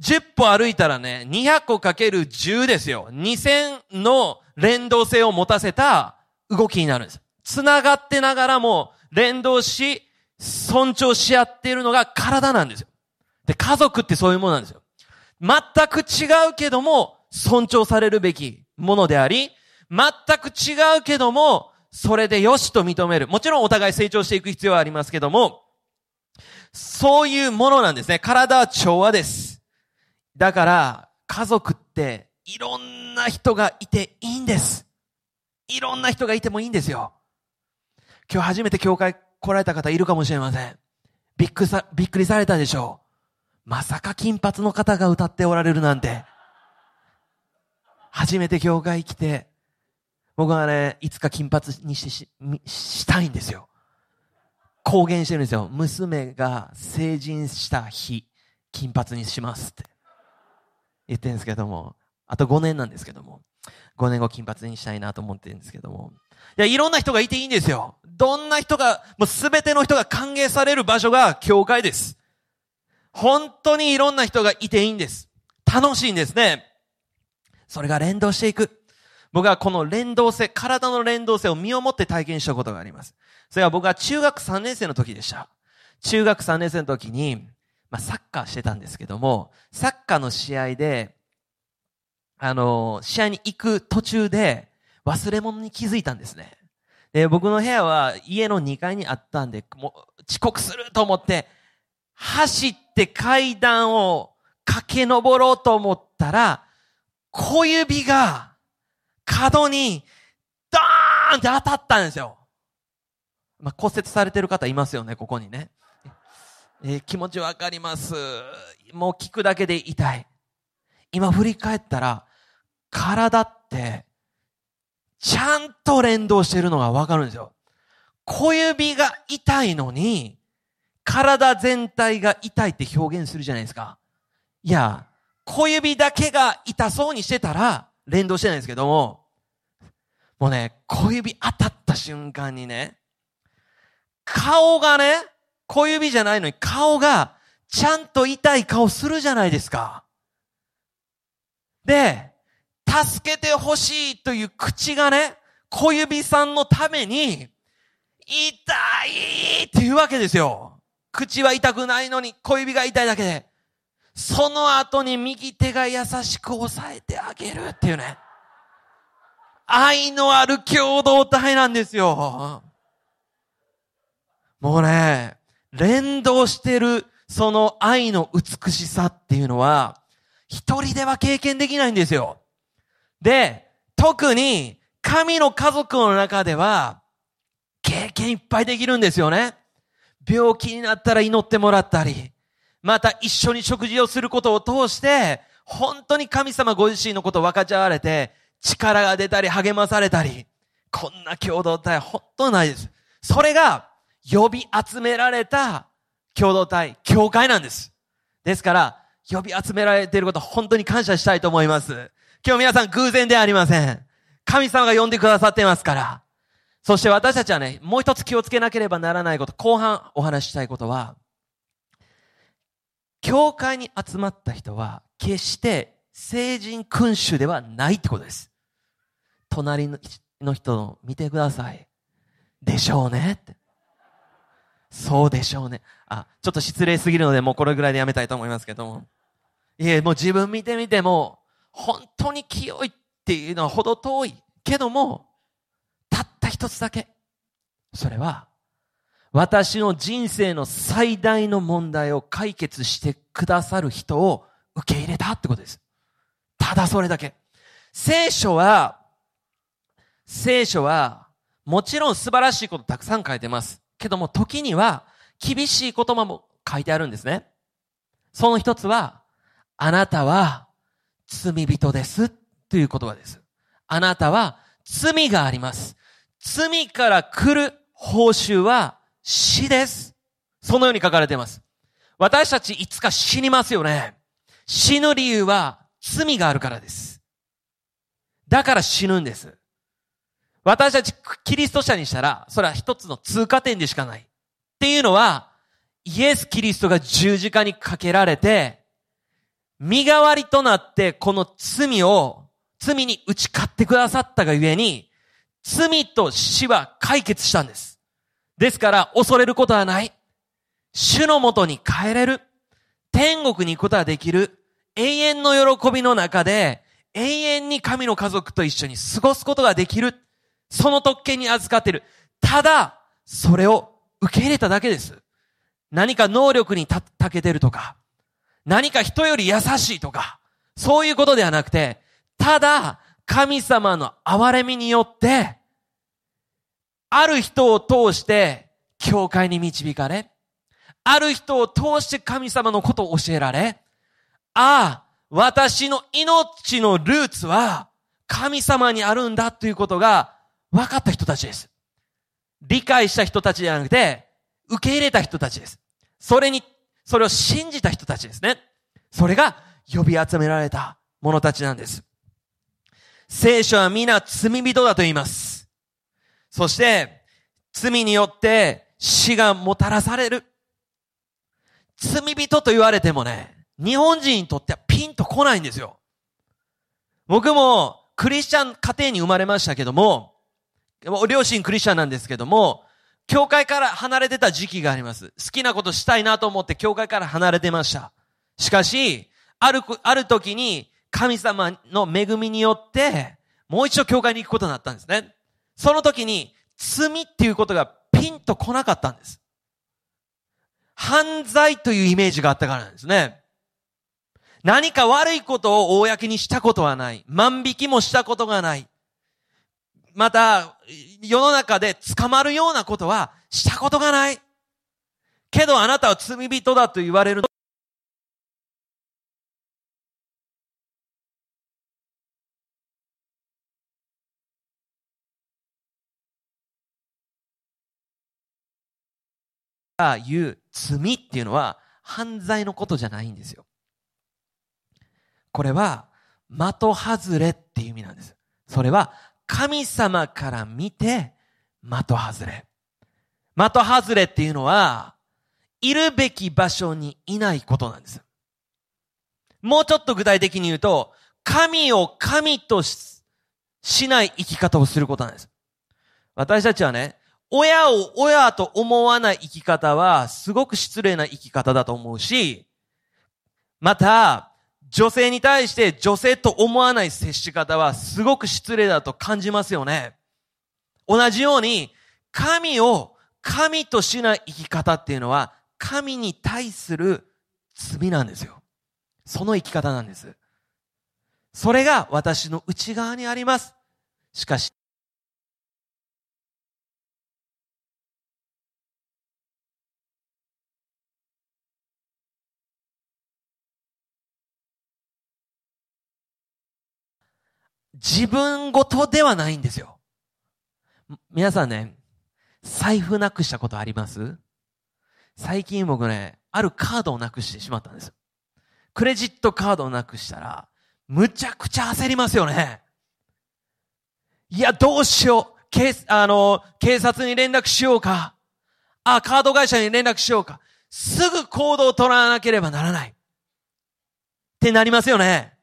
[0.00, 3.08] 10歩歩いたらね、200個かける10ですよ。
[3.12, 6.16] 2000の連動性を持たせた
[6.48, 7.20] 動きになるんです。
[7.44, 10.02] 繋がってながらも連動し、
[10.38, 12.88] 尊重し合っているのが体なんですよ。
[13.46, 14.82] で、家族ってそういうものなんですよ。
[15.40, 19.50] 全く違うけども、尊重されるべきものであり、
[19.90, 23.28] 全く違うけども、それでよしと認める。
[23.28, 25.62] もちろんお互い成長していく必要はありますけども、
[26.72, 28.18] そういうものなんですね。
[28.18, 29.62] 体は調和です。
[30.36, 34.86] だから、家族っていろんな人がいていいんです。
[35.68, 37.12] いろんな人がいてもいいんですよ。
[38.32, 40.78] 今日初めて教会来られた方いるかもしれません。
[41.36, 43.00] びっくりさ、びっくりされたでしょ
[43.66, 43.70] う。
[43.70, 46.24] まさか金髪の方が歌っておられるなんて。
[48.12, 49.48] 初めて教会来て、
[50.36, 52.28] 僕はね、いつか金髪にしし
[52.66, 53.68] したいんですよ。
[54.84, 55.68] 公言してるんですよ。
[55.72, 58.28] 娘が成人した日、
[58.70, 59.84] 金髪にしますって
[61.08, 61.96] 言ってるんですけども、
[62.28, 63.42] あと5年なんですけども、
[63.98, 66.12] 5年後金髪にしたいなと思ってるんですけども、
[66.58, 67.96] いや、いろんな人がいていいんですよ。
[68.04, 72.18] どんな人が、もうすべての人が歓迎される場所が教会です。
[73.12, 75.28] 本当にいろんな人がいていいんです。
[75.64, 76.66] 楽しいんですね。
[77.68, 78.82] それが連動していく。
[79.32, 83.14] 僕はこの連動性、体の連動性を身をもって体験したことがあります。
[83.48, 85.48] それは僕は中学3年生の時でした。
[86.02, 87.48] 中学3年生の時に、
[87.90, 91.16] まあ、サッカーしてたんですけども、サッカーの試合で、
[92.38, 94.71] あの、試合に行く途中で
[95.04, 96.56] 忘れ物に気づいたんですね。
[97.12, 101.46] で、僕の部屋は家の2階にあったんで、もう遅刻すると思って、
[102.14, 104.34] 走って階段を
[104.64, 106.64] 駆け上ろうと思ったら、
[107.30, 108.52] 小指が
[109.24, 110.04] 角に
[110.70, 112.38] ドーンって当たったんですよ。
[113.58, 115.70] まあ、骨折されてる方いますよね、ここにね。
[116.84, 118.14] えー、気持ちわかります。
[118.92, 120.26] もう聞くだけで痛い。
[121.12, 122.24] 今振り返ったら、
[122.90, 124.04] 体って、
[125.22, 127.52] ちゃんと連動してるのがわかるんですよ。
[128.24, 130.36] 小指が痛いのに、
[131.04, 133.98] 体全体が痛いって表現するじゃないですか。
[134.64, 135.06] いや、
[135.44, 139.24] 小指だけが痛そうにしてたら、連動してないんですけども、
[140.40, 142.98] もうね、小指当たった瞬間にね、
[144.24, 145.14] 顔がね、
[145.68, 147.36] 小指じゃないのに顔が
[147.68, 150.02] ちゃんと痛い顔するじゃないですか。
[151.84, 152.31] で、
[153.04, 155.34] 助けてほしいという口がね、
[155.70, 157.48] 小指さんのために、
[158.26, 158.36] 痛
[159.06, 160.80] いって言うわけですよ。
[161.10, 163.46] 口は痛くないのに小指が痛いだけで。
[164.14, 168.18] その後に右手が優しく押さえてあげるっていうね。
[169.66, 172.62] 愛のある共同体なんですよ。
[174.60, 175.38] もうね、
[175.72, 180.02] 連動してるその愛の美しさっていうのは、
[180.46, 182.41] 一人では経験できないんですよ。
[183.22, 187.00] で、特に神の家族の中では、
[187.80, 189.54] 経験いっぱいできるんですよね。
[190.28, 192.32] 病気になったら祈ってもらったり、
[192.82, 200.46] また一緒に食事をすることを通して、本当に神様ご自身のことを分かち合われて、力が出たり励まされたり、
[200.90, 202.90] こんな共同体本当ないです。
[203.22, 203.88] それが
[204.30, 205.86] 呼び集められた
[206.34, 207.92] 共同体、教会なんです。
[208.44, 208.98] ですから、
[209.30, 212.10] 呼び集められていること本当に感謝したいと思います。
[212.44, 214.04] 今日皆さん偶然ではありません。
[214.44, 216.22] 神様が呼んでくださってますから。
[216.82, 221.16] そして私たちはね、もう一つ気をつけなければならないこと、後半お話ししたいことは、
[223.20, 228.50] 教会に集まった人は、決して聖人君主ではないってことです。
[229.48, 229.86] 隣
[230.40, 231.86] の人を見てください。
[232.60, 233.56] でしょうねって。
[234.90, 235.80] そうでしょうね。
[236.08, 239.06] あ、ちょっと失礼すぎるので、もうこれぐらいでやめたいと思いますけども。
[239.78, 241.38] いえ、もう自分見てみても、
[241.72, 242.92] 本当に清いっ
[243.24, 244.34] ていうのはほど遠い。
[244.64, 245.28] けども、
[246.08, 247.08] たった一つだけ。
[247.94, 248.48] それは、
[249.32, 255.80] 私の人生の最大の問題を解決してくださる人を受け入れたってことです。
[256.58, 257.34] ただそれだけ。
[257.92, 259.00] 聖書は、
[260.26, 261.28] 聖書は、
[261.64, 263.82] もちろん素晴らしいことたくさん書いてます。
[263.98, 265.04] けども、時には、
[265.38, 267.46] 厳しい言葉も書いてあるんですね。
[268.32, 269.22] その一つは、
[269.76, 270.68] あなたは
[271.26, 272.28] 罪人です
[272.68, 273.40] という言葉です。
[273.86, 275.96] あなたは罪があります。
[276.40, 280.14] 罪から来る報酬は死です。
[280.60, 281.62] そのように書かれています。
[282.18, 284.14] 私たちいつか死にますよね。
[284.66, 287.20] 死ぬ理由は罪があるからです。
[288.48, 289.56] だから死ぬんです。
[290.64, 291.12] 私たち
[291.44, 294.20] キリスト者にしたら、それは一つの通過点でしかない。
[294.20, 294.24] っ
[294.78, 295.50] ていうのは、
[296.04, 298.81] イエス・キリストが十字架にかけられて、
[299.82, 302.44] 身代わりとなってこの罪を、
[302.78, 305.10] 罪に打ち勝ってくださったがゆえに、
[305.64, 307.98] 罪と死は解決したんです。
[308.58, 310.12] ですから恐れることはない。
[310.94, 312.40] 主のもとに帰れる。
[313.10, 314.56] 天国に行くことができる。
[314.94, 320.14] 永遠の喜びの中で永遠に神の家族と一緒に過ごすことができる。
[320.70, 322.04] その特権に預かっている。
[322.40, 325.18] ただ、それを受け入れただけです。
[325.90, 327.96] 何か能力にた、たけてるとか、
[328.64, 330.38] 何か人より優しいとか、
[330.76, 332.00] そういうことではなくて、
[332.38, 335.58] ただ、神様の憐れみによって、
[337.10, 340.30] ある人を通して、教会に導かれ、
[341.04, 343.80] ある人を通して神様のことを教えられ、
[344.54, 347.88] ああ、私の命のルーツは、
[348.26, 350.34] 神様にあるんだということが
[350.70, 351.68] 分かった人たちです。
[352.62, 354.28] 理解した人たちじゃなくて、
[354.68, 355.78] 受け入れた人たちです。
[356.18, 356.62] それに、
[357.04, 358.58] それを信じた人たちですね。
[359.10, 359.56] それが
[359.92, 362.04] 呼び集められた者たちなんです。
[363.28, 365.68] 聖書は皆罪人だと言います。
[366.50, 367.22] そして、
[367.72, 370.44] 罪によって死がもたらされる。
[371.96, 375.98] 罪人と言われてもね、日本人にとってはピンと来ないんですよ。
[377.26, 380.34] 僕もクリスチャン家庭に生まれましたけども、
[381.28, 382.84] 両親クリスチャンなんですけども、
[383.26, 385.32] 教会から離れてた時期があります。
[385.42, 388.12] 好きなことしたいなと思って教会から離れてました。
[388.58, 395.34] しかし、ある、ある時に神様の恵みによって、もう一度教会に行くことになったんですね。
[395.76, 399.40] その時に、罪っていうことがピンと来なかったんです。
[400.94, 403.40] 犯罪というイメージがあったからなんですね。
[404.62, 407.24] 何か悪いことを公にしたことはない。
[407.26, 408.88] 万引きもしたことがない。
[410.14, 410.76] また、
[411.20, 414.40] 世の中で捕まるようなことはしたことがない。
[415.50, 417.42] けどあなたは罪人だと言われる
[429.98, 433.66] が言う罪っていうのは犯罪のことじゃないんですよ。
[435.52, 436.08] これは
[436.50, 438.34] 的外れっていう意味なんです。
[438.66, 439.12] それは
[439.52, 441.34] 神様から見て
[441.84, 442.64] 的外れ。
[443.54, 445.14] 的外れっていうのは、
[445.82, 448.22] いるべき場所にいないことなんです。
[449.60, 451.12] もうちょっと具体的に言うと、
[451.44, 453.22] 神を神とし
[454.08, 455.50] ない生き方をすることなんです。
[456.34, 457.18] 私たちはね、
[457.50, 462.66] 親を親と思わない生き方はすごく失礼な生き方だと思うし、
[463.80, 464.51] また、
[464.92, 470.14] 女性に対して女性と思わない接し方はすごく失礼だと感じますよね。
[471.08, 471.94] 同じように、
[472.30, 477.26] 神を神としない生き方っていうのは、神に対する
[477.74, 478.62] 罪なんですよ。
[479.24, 480.36] その生き方なんです。
[481.54, 483.74] それが私の内側にあります。
[484.34, 484.70] しかし、
[498.02, 499.98] 自分ごとではないんですよ。
[501.30, 501.94] 皆さんね、
[502.62, 504.36] 財布なくしたことあります？
[505.36, 508.12] 最近僕ね、あるカードをなくしてしまったんです。
[508.92, 510.68] クレジットカードをなくしたら、
[511.06, 512.82] むちゃくちゃ焦りますよね。
[514.50, 515.60] いや、どうしよう。
[515.70, 518.34] 警、あの、警察に連絡しようか。
[519.04, 520.60] あ、カード会社に連絡しようか。
[520.90, 523.10] すぐ行動を取らなければならない。
[523.10, 523.14] っ
[524.60, 525.56] てなりますよね。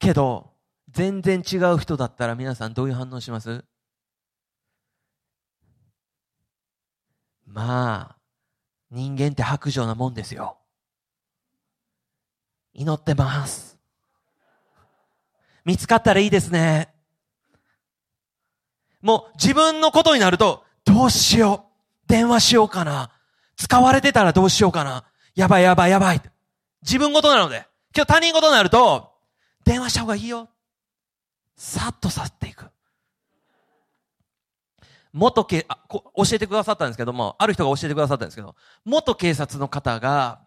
[0.00, 0.53] けど、
[0.94, 3.64] 全然違う人だったら皆さんどういう反応します？
[7.46, 8.16] まあ、
[8.90, 10.56] 人間って白状なもんですよ。
[12.72, 13.76] 祈ってます。
[15.64, 16.94] 見つかったらいいですね。
[19.02, 21.66] もう自分のことになると、どうしよ
[22.06, 22.08] う。
[22.08, 23.10] 電話しようかな。
[23.56, 25.04] 使われてたらどうしようかな。
[25.34, 26.22] やばいやばいやばい。
[26.82, 27.66] 自分事なので。
[27.96, 29.12] 今日他人事になると、
[29.64, 30.48] 電話した方がいいよ。
[31.56, 32.66] さっと去っていく。
[35.12, 40.40] 元警、あこ教えてくださったんですけども、ある人が教えてくださったんですけど、元警察の方が、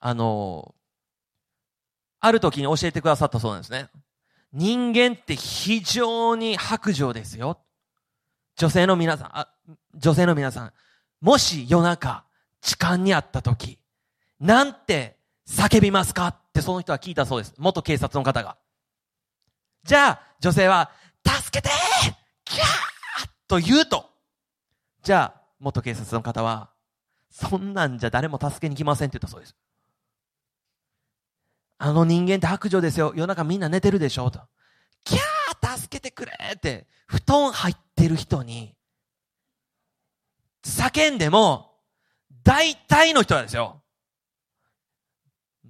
[0.00, 0.74] あの、
[2.20, 3.88] ある時に教えてくださったそうなんですね。
[4.52, 7.60] 人間って非常に白状ですよ。
[8.56, 9.48] 女性の皆さん、あ
[9.94, 10.72] 女性の皆さん、
[11.20, 12.24] もし夜中、
[12.62, 13.78] 痴漢にあった時、
[14.40, 17.54] なんて叫びますかってその人は聞いたそうです。
[17.58, 18.56] 元警察の方が。
[19.90, 20.92] じゃあ、女性は、
[21.26, 21.68] 助けて
[22.44, 24.08] キャーと言うと。
[25.02, 26.70] じゃあ、元警察の方は、
[27.28, 29.56] そんなんじゃ誰も助けに来ませんって言ったそうです。
[31.78, 33.12] あの人間って白状ですよ。
[33.16, 34.38] 夜中みんな寝てるでしょと。
[35.02, 38.76] キャー助けてくれって、布団入ってる人に、
[40.64, 41.74] 叫んでも、
[42.44, 43.82] 大体の人はですよ。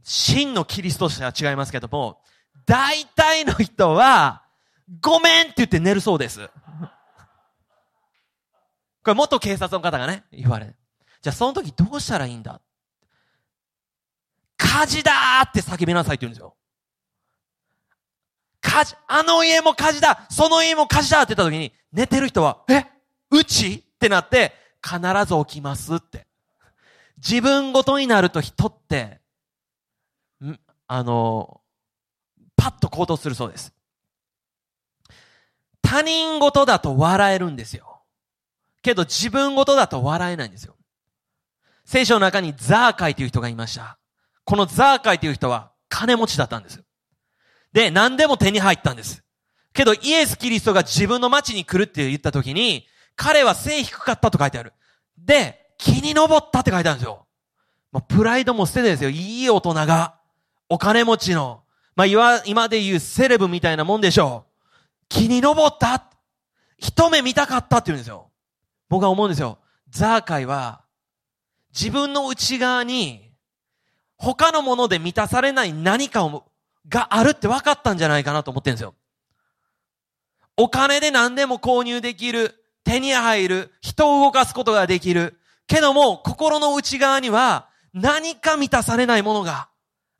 [0.03, 2.21] 真のキリスト者は違いますけども、
[2.71, 4.45] 大体の人は、
[5.01, 6.49] ごめんって言って寝るそうです。
[9.03, 10.77] これ元警察の方がね、言われる。
[11.21, 12.61] じゃあその時どうしたらいいんだ？
[14.57, 16.55] 火事だーって叫びなさいって言うんですよ。
[18.61, 22.85] 火事、あの家も火事だその家も火事だって言った時に、寝てる人は、え
[23.33, 23.85] うち？
[23.85, 26.29] ってなって、必ず起きますって。
[27.17, 29.21] 自分ごとになると人って、
[30.41, 30.57] ん
[30.87, 31.61] あの、
[32.61, 33.73] パッと行動するそうです。
[35.81, 38.03] 他人事だと笑えるんですよ。
[38.83, 40.77] けど自分事だと笑えないんですよ。
[41.87, 43.99] 聖書の中にザーカイという人がいました。
[44.45, 46.83] このザーカイという人は金持ちだったんです。
[47.73, 49.25] で、何でも手に入ったんです。
[49.73, 54.75] けどイエス・キリストが自分の町に来るって言った時に、彼は背低かったと書いてある。
[55.17, 57.27] で、木に登ったって書いてあるんですよ。
[57.91, 59.09] まあ、プライドも捨ててですよ。
[59.09, 60.21] いい大人が、
[60.69, 61.63] お金持ちの、
[62.01, 65.05] まあ、今で言うセレブみたいなもんでしょう。
[65.11, 66.07] 木に登った
[66.79, 68.31] 一目見たかったって言うんですよ。
[68.89, 69.59] 僕は思うんですよ。
[69.91, 70.81] ザーカイは、
[71.79, 73.31] 自分の内側に、
[74.17, 76.51] 他のもので満たされない何かを、
[76.89, 78.95] があるって分かったんじゃないかなと思ってるんですよ。
[80.57, 85.39] お金で何でも購入できる、手に入る、人を動かすことができる。
[85.67, 89.69] けども、心の内側には何か満たされないものが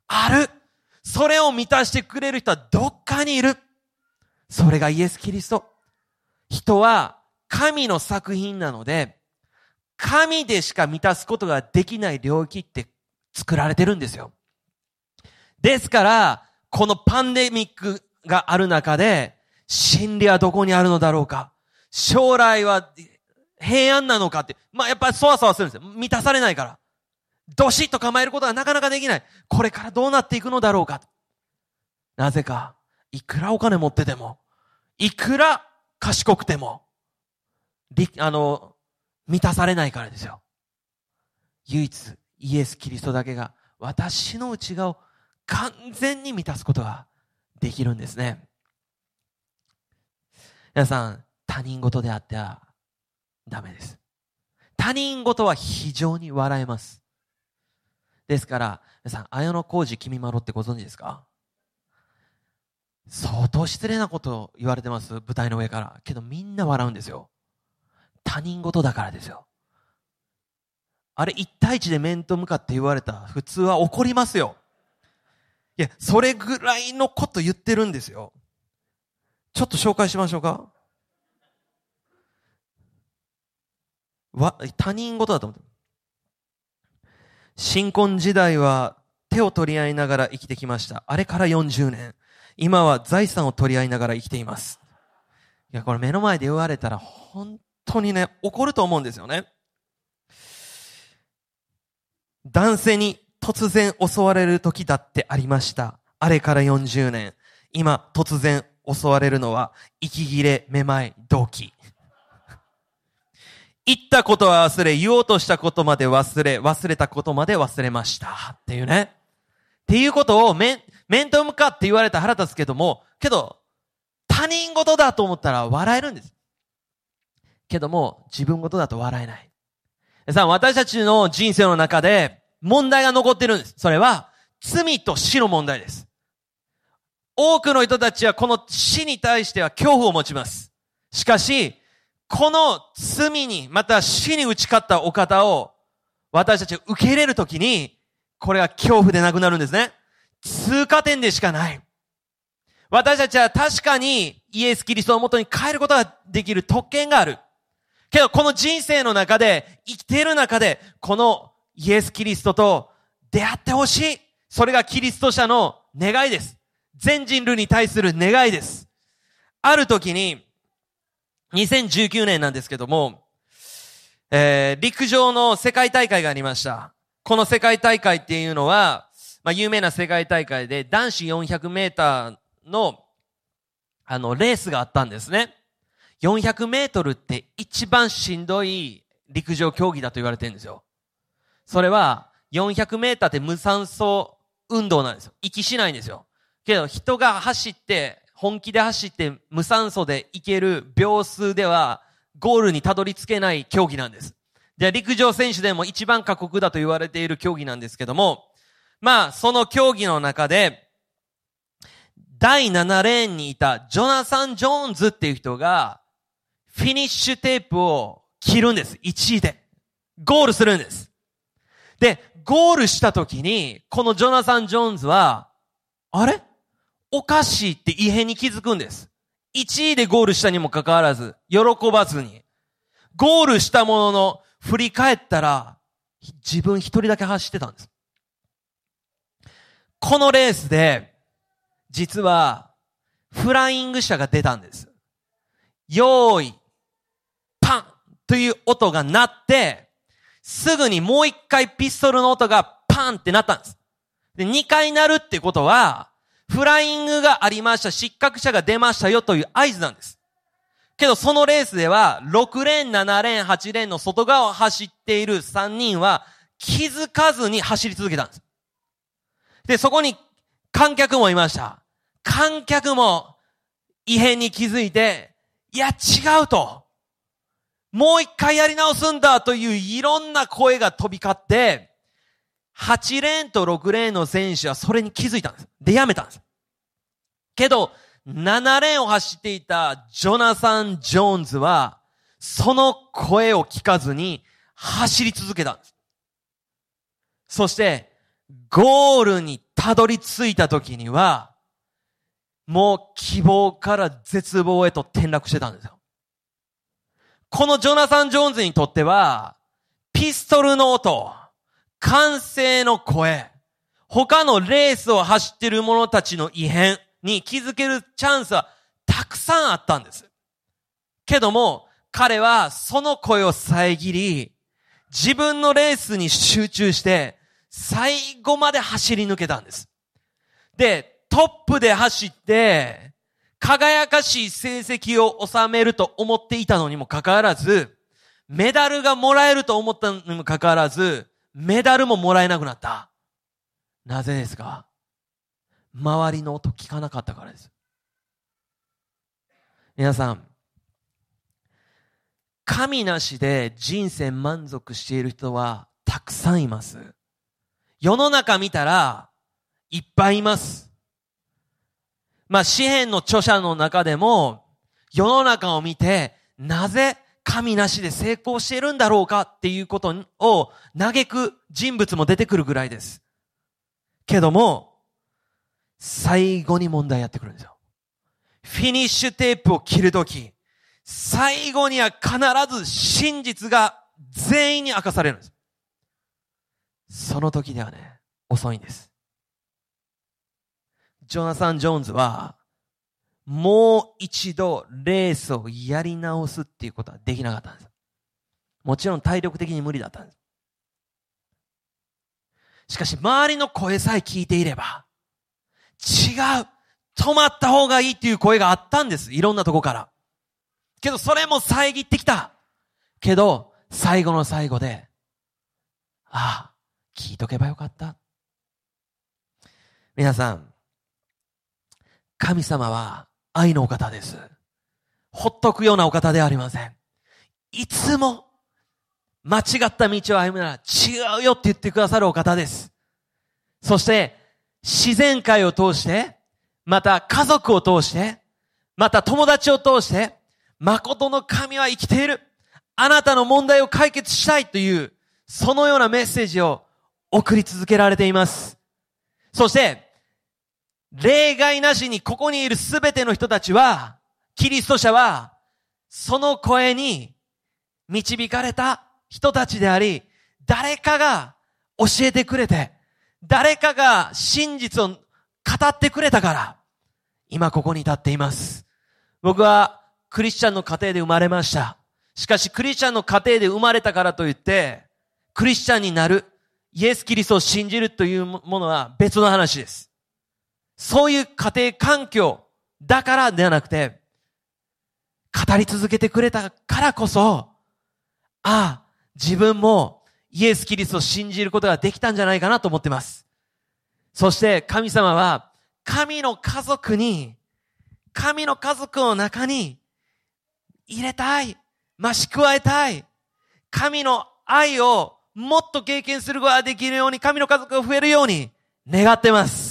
[0.05, 0.60] ある。
[1.03, 3.57] それを満たしてくれる人はどっかにいる。
[4.49, 5.65] それがイエス・キリスト。
[6.49, 9.17] 人は神の作品なので、
[9.97, 12.87] 神でしか満たすことができない領域って
[13.33, 14.31] 作られてるんですよ。
[15.61, 19.35] ですから、このパンデミックがある中で、
[19.67, 21.53] 真理はどこにあるのだろうか
[21.91, 22.93] 将来は
[23.59, 25.89] 平安なのかって、まあやっぱりそわそわするんですよ。
[25.95, 26.79] 満たされないから。
[27.55, 29.23] どしっと構えることがなかなかできない。
[29.47, 31.01] これからどうなっていくのだろうか。
[32.15, 32.75] なぜか、
[33.11, 34.39] いくらお金持ってても、
[34.97, 35.67] いくら
[35.99, 36.83] 賢くても、
[38.19, 38.75] あの、
[39.27, 40.41] 満たされないからですよ。
[41.65, 44.97] 唯一、イエス・キリストだけが、私の内側を
[45.45, 47.07] 完全に満たすことが
[47.59, 48.47] できるんですね。
[50.73, 52.61] 皆さん、他人事であっては
[53.47, 53.99] ダメです。
[54.77, 57.00] 他人事は非常に笑えます。
[58.31, 61.25] ですから、皆さん、綾小路君まろってご存知ですか？
[63.09, 65.15] 相当失礼なこと言われてます。
[65.15, 65.99] 舞台の上から。
[66.05, 67.29] けどみんな笑うんですよ。
[68.23, 69.47] 他人事だからですよ。
[71.15, 74.55] あれ、一対一で面と向かって言われた普通は怒りますよ。
[75.77, 78.31] いや、それぐらいのこと言ってるんですよ。
[79.53, 80.71] ちょっと紹介しましょうか？
[84.31, 85.70] わ、他人事だと思って。
[87.61, 88.97] 新婚時代は
[89.29, 91.03] 手を取り合いながら生きてきました。
[91.05, 92.15] あれから40年。
[92.57, 94.79] 今は財産を取り合いながら生きています。
[95.71, 99.45] いや、これ目の前で言われたら本当にね、怒ると思うんですよね。
[102.47, 105.99] 男性に突然襲われる時だってありました。
[106.19, 107.35] あれから40年。
[107.73, 109.71] 今突然襲われるのは
[110.01, 111.71] 息切れ、めまい、動機。
[113.85, 118.27] 言ったことは忘れ、言おうとしたことまで忘れ、忘れたことまで忘れました。
[118.53, 119.11] っていうね。
[119.83, 123.57] っていうことを面、面と向かって言われた腹立つけども、けど、
[124.27, 126.33] 他人事だと思ったら笑えるんです。
[127.67, 129.49] けども、自分事だと笑えない。
[130.31, 133.73] さあ、私たちの人生の中で問題が残ってるんです。
[133.77, 134.29] それは、
[134.61, 136.07] 罪と死の問題です。
[137.35, 140.71] 多くの人たちはこの死に対しては恐怖を持ちます。
[141.11, 141.80] しかし、
[142.31, 145.73] この罪に、また死に打ち勝ったお方を、
[146.31, 147.99] 私たちが受け入れるときに、
[148.39, 149.91] これは恐怖でなくなるんですね。
[150.41, 151.81] 通過点でしかない。
[152.89, 157.37] 私たちは確かにイエス・キリストのもとに帰ることができる特権がある。
[158.09, 162.91] けど、この人生の中で、生きている中で、このイエス・キリストと
[163.29, 164.19] 出会ってほしい。
[164.47, 166.57] それがキリスト者の願いです。
[166.95, 168.87] 全人類に対する願いです。
[169.61, 170.45] ある時に、
[171.53, 173.25] 2019年なんですけども、
[174.29, 176.93] えー、陸上の世界大会がありました。
[177.23, 179.09] この世界大会っていうのは、
[179.43, 183.03] まあ、有名な世界大会で男子400メーターの、
[184.05, 185.53] あの、レースがあったんですね。
[186.21, 190.83] 400メートルって一番しんどい陸上競技だと言われてるんですよ。
[191.65, 194.37] それは、400メーターって無酸素
[194.69, 195.33] 運動なんですよ。
[195.41, 196.25] 息しないんですよ。
[196.65, 202.01] けど、人が走って、本気で走って無酸素で行ける秒数では
[202.39, 204.33] ゴールにたどり着けない競技なんです。
[204.79, 208.45] じゃあ陸上選手でも一番過酷だと言われている競技なんですけども、
[208.99, 210.87] まあその競技の中で
[212.39, 216.01] 第7レーンにいたジョナサン・ジョーンズっていう人が
[216.73, 218.97] フィニッシュテープを切るんです。
[219.03, 219.61] 1位で。
[220.23, 221.11] ゴールするんです。
[221.99, 225.51] で、ゴールした時に、このジョナサン・ジョーンズは、
[226.11, 226.41] あれ？
[227.11, 229.09] おかしいって異変に気づくんです。
[229.53, 231.59] 1位でゴールしたにもかかわらず、喜
[231.91, 232.41] ばずに。
[233.15, 235.77] ゴールしたものの、振り返ったら、
[236.21, 237.89] 自分一人だけ走ってたんです。
[239.99, 241.13] このレースで、
[241.89, 242.71] 実は、
[243.31, 244.89] フライング車が出たんです。
[245.89, 246.53] 用意、
[247.59, 247.85] パン
[248.25, 249.89] という音が鳴って、
[250.41, 253.77] すぐにもう一回ピストルの音がパンってなったんです。
[254.35, 256.10] で、二回鳴るってことは、
[256.51, 260.19] フライングがありました、失格者が出ましたよという合図なんです。
[260.97, 266.25] けどそのレースでは、6レーン、7レーン、8レーンの外側を走っている3人は
[266.57, 268.41] 気づかずに走り続けたんです。
[269.65, 270.17] で、そこに
[270.73, 271.81] 観客もいました。
[272.21, 273.37] 観客も
[274.05, 275.33] 異変に気づいて、
[275.71, 276.83] いや、違うと。
[277.93, 281.90] もう一回やり直すんだといういろんな声が飛び交って、
[282.77, 285.67] 8レーンと6レーンの選手はそれに気づいたんです。
[285.79, 286.41] で、やめたんです。
[287.55, 287.91] けど、
[288.27, 291.99] 7レーンを走っていたジョナサン・ジョーンズは、
[292.39, 294.43] その声を聞かずに
[294.75, 295.95] 走り続けたんです。
[297.47, 298.11] そして、
[298.69, 301.55] ゴールにたどり着いた時には、
[302.67, 305.99] もう希望から絶望へと転落してたんですよ。
[307.49, 309.57] このジョナサン・ジョーンズにとっては、
[310.13, 311.33] ピストルの音、
[312.01, 313.49] 歓声の声、
[314.07, 318.67] 他のレースを走ってる者たちの異変に気づけるチャンスは
[319.05, 320.29] たくさんあったんです。
[321.25, 324.51] けども、彼はその声を遮り、
[325.11, 327.37] 自分のレースに集中して、
[327.69, 329.87] 最後まで走り抜けたんです。
[330.75, 333.13] で、トップで走って、
[333.59, 337.95] 輝かしい成績を収めると思っていたのにもかかわらず、
[338.47, 343.09] メダルがもらえると思ったのにもかかわらず、メダルももらえなくなった。
[344.05, 344.87] なぜですか？
[345.93, 347.69] 周りの音聞かなかったからです。
[349.97, 350.47] 皆さん、
[352.63, 356.97] 神なしで人生満足している人はたくさんいます。
[357.99, 359.29] 世の中見たら
[359.89, 360.89] いっぱいいます。
[362.47, 364.65] まあ、詩篇の著者の中でも
[365.13, 373.21] 世の中を見てなぜ神なしで成功しているんだろうかっていうことを嘆く人物も出てくるぐらいです。
[374.25, 374.99] けども、
[375.99, 377.77] 最後に問題やってくるんですよ。
[378.63, 380.53] フィニッシュテープを切るとき、
[381.03, 382.37] 最後には必
[382.73, 385.53] ず真実が全員に明かされるんです。
[387.09, 388.19] その時ではね、
[388.49, 389.11] 遅いんです。
[391.23, 392.55] ジョナサン・ジョーンズは、
[393.51, 397.91] もう一度レースをやり直すっていうことはできなかったんです。
[398.85, 400.37] もちろん体力的に無理だったんです。
[402.87, 405.05] しかし周りの声さえ聞いていれば、
[405.99, 406.31] 違
[406.61, 406.67] う
[407.13, 409.33] 止まった方がいいっていう声があったんです。
[409.33, 410.09] いろんなとこから。
[411.01, 412.53] けどそれも遮ってきた。
[413.19, 415.09] けど、最後の最後で、
[416.29, 416.73] ああ、
[417.17, 418.15] 聞いとけばよかった。
[420.15, 420.73] 皆さん、
[422.37, 424.37] 神様は愛のお方です。
[425.31, 426.91] ほっとくようなお方ではありません。
[427.71, 428.45] いつも
[429.43, 432.91] 間違った道を歩むなら違うよって言ってくださるお方です。
[433.81, 434.35] そして
[434.83, 436.35] 自然界を通して、
[436.85, 438.39] また家族を通して、
[438.97, 440.35] また友達を通して、
[440.79, 442.41] 誠の神は生きている。
[442.95, 445.13] あなたの問題を解決したいという、
[445.47, 446.85] そのようなメッセージを
[447.31, 448.77] 送り続けられています。
[449.53, 450.10] そして、
[451.11, 454.17] 例外なしにここにいるすべての人たちは、
[454.55, 455.53] キリスト者は、
[456.09, 457.33] その声に
[458.07, 460.23] 導かれた人たちであり、
[460.65, 461.55] 誰かが
[461.97, 462.91] 教えてくれて、
[463.43, 465.17] 誰かが真実を語
[465.87, 466.77] ってくれたから、
[467.49, 468.85] 今ここに立っています。
[469.41, 471.97] 僕はクリスチャンの家庭で生まれました。
[472.35, 475.03] しかしクリスチャンの家庭で生まれたからといって、
[475.53, 476.45] クリスチャンになる、
[476.93, 480.10] イエス・キリストを信じるというものは別の話です。
[481.01, 482.63] そういう家庭環境
[483.01, 484.19] だからではなくて、
[485.67, 487.69] 語り続けてくれたからこそ、
[488.61, 489.01] ああ、
[489.33, 490.21] 自分も
[490.51, 493.47] イエス・キリストを信じることができたんじゃないかなと思ってます。
[494.31, 495.71] そして神様は、
[496.03, 497.55] 神の家族に、
[498.31, 499.97] 神の家族の中に
[501.07, 501.77] 入れたい。
[502.19, 503.25] 増し加えたい。
[503.89, 508.69] 神の愛をもっと経験することができるように、神の家族が増えるように
[509.09, 509.90] 願ってます。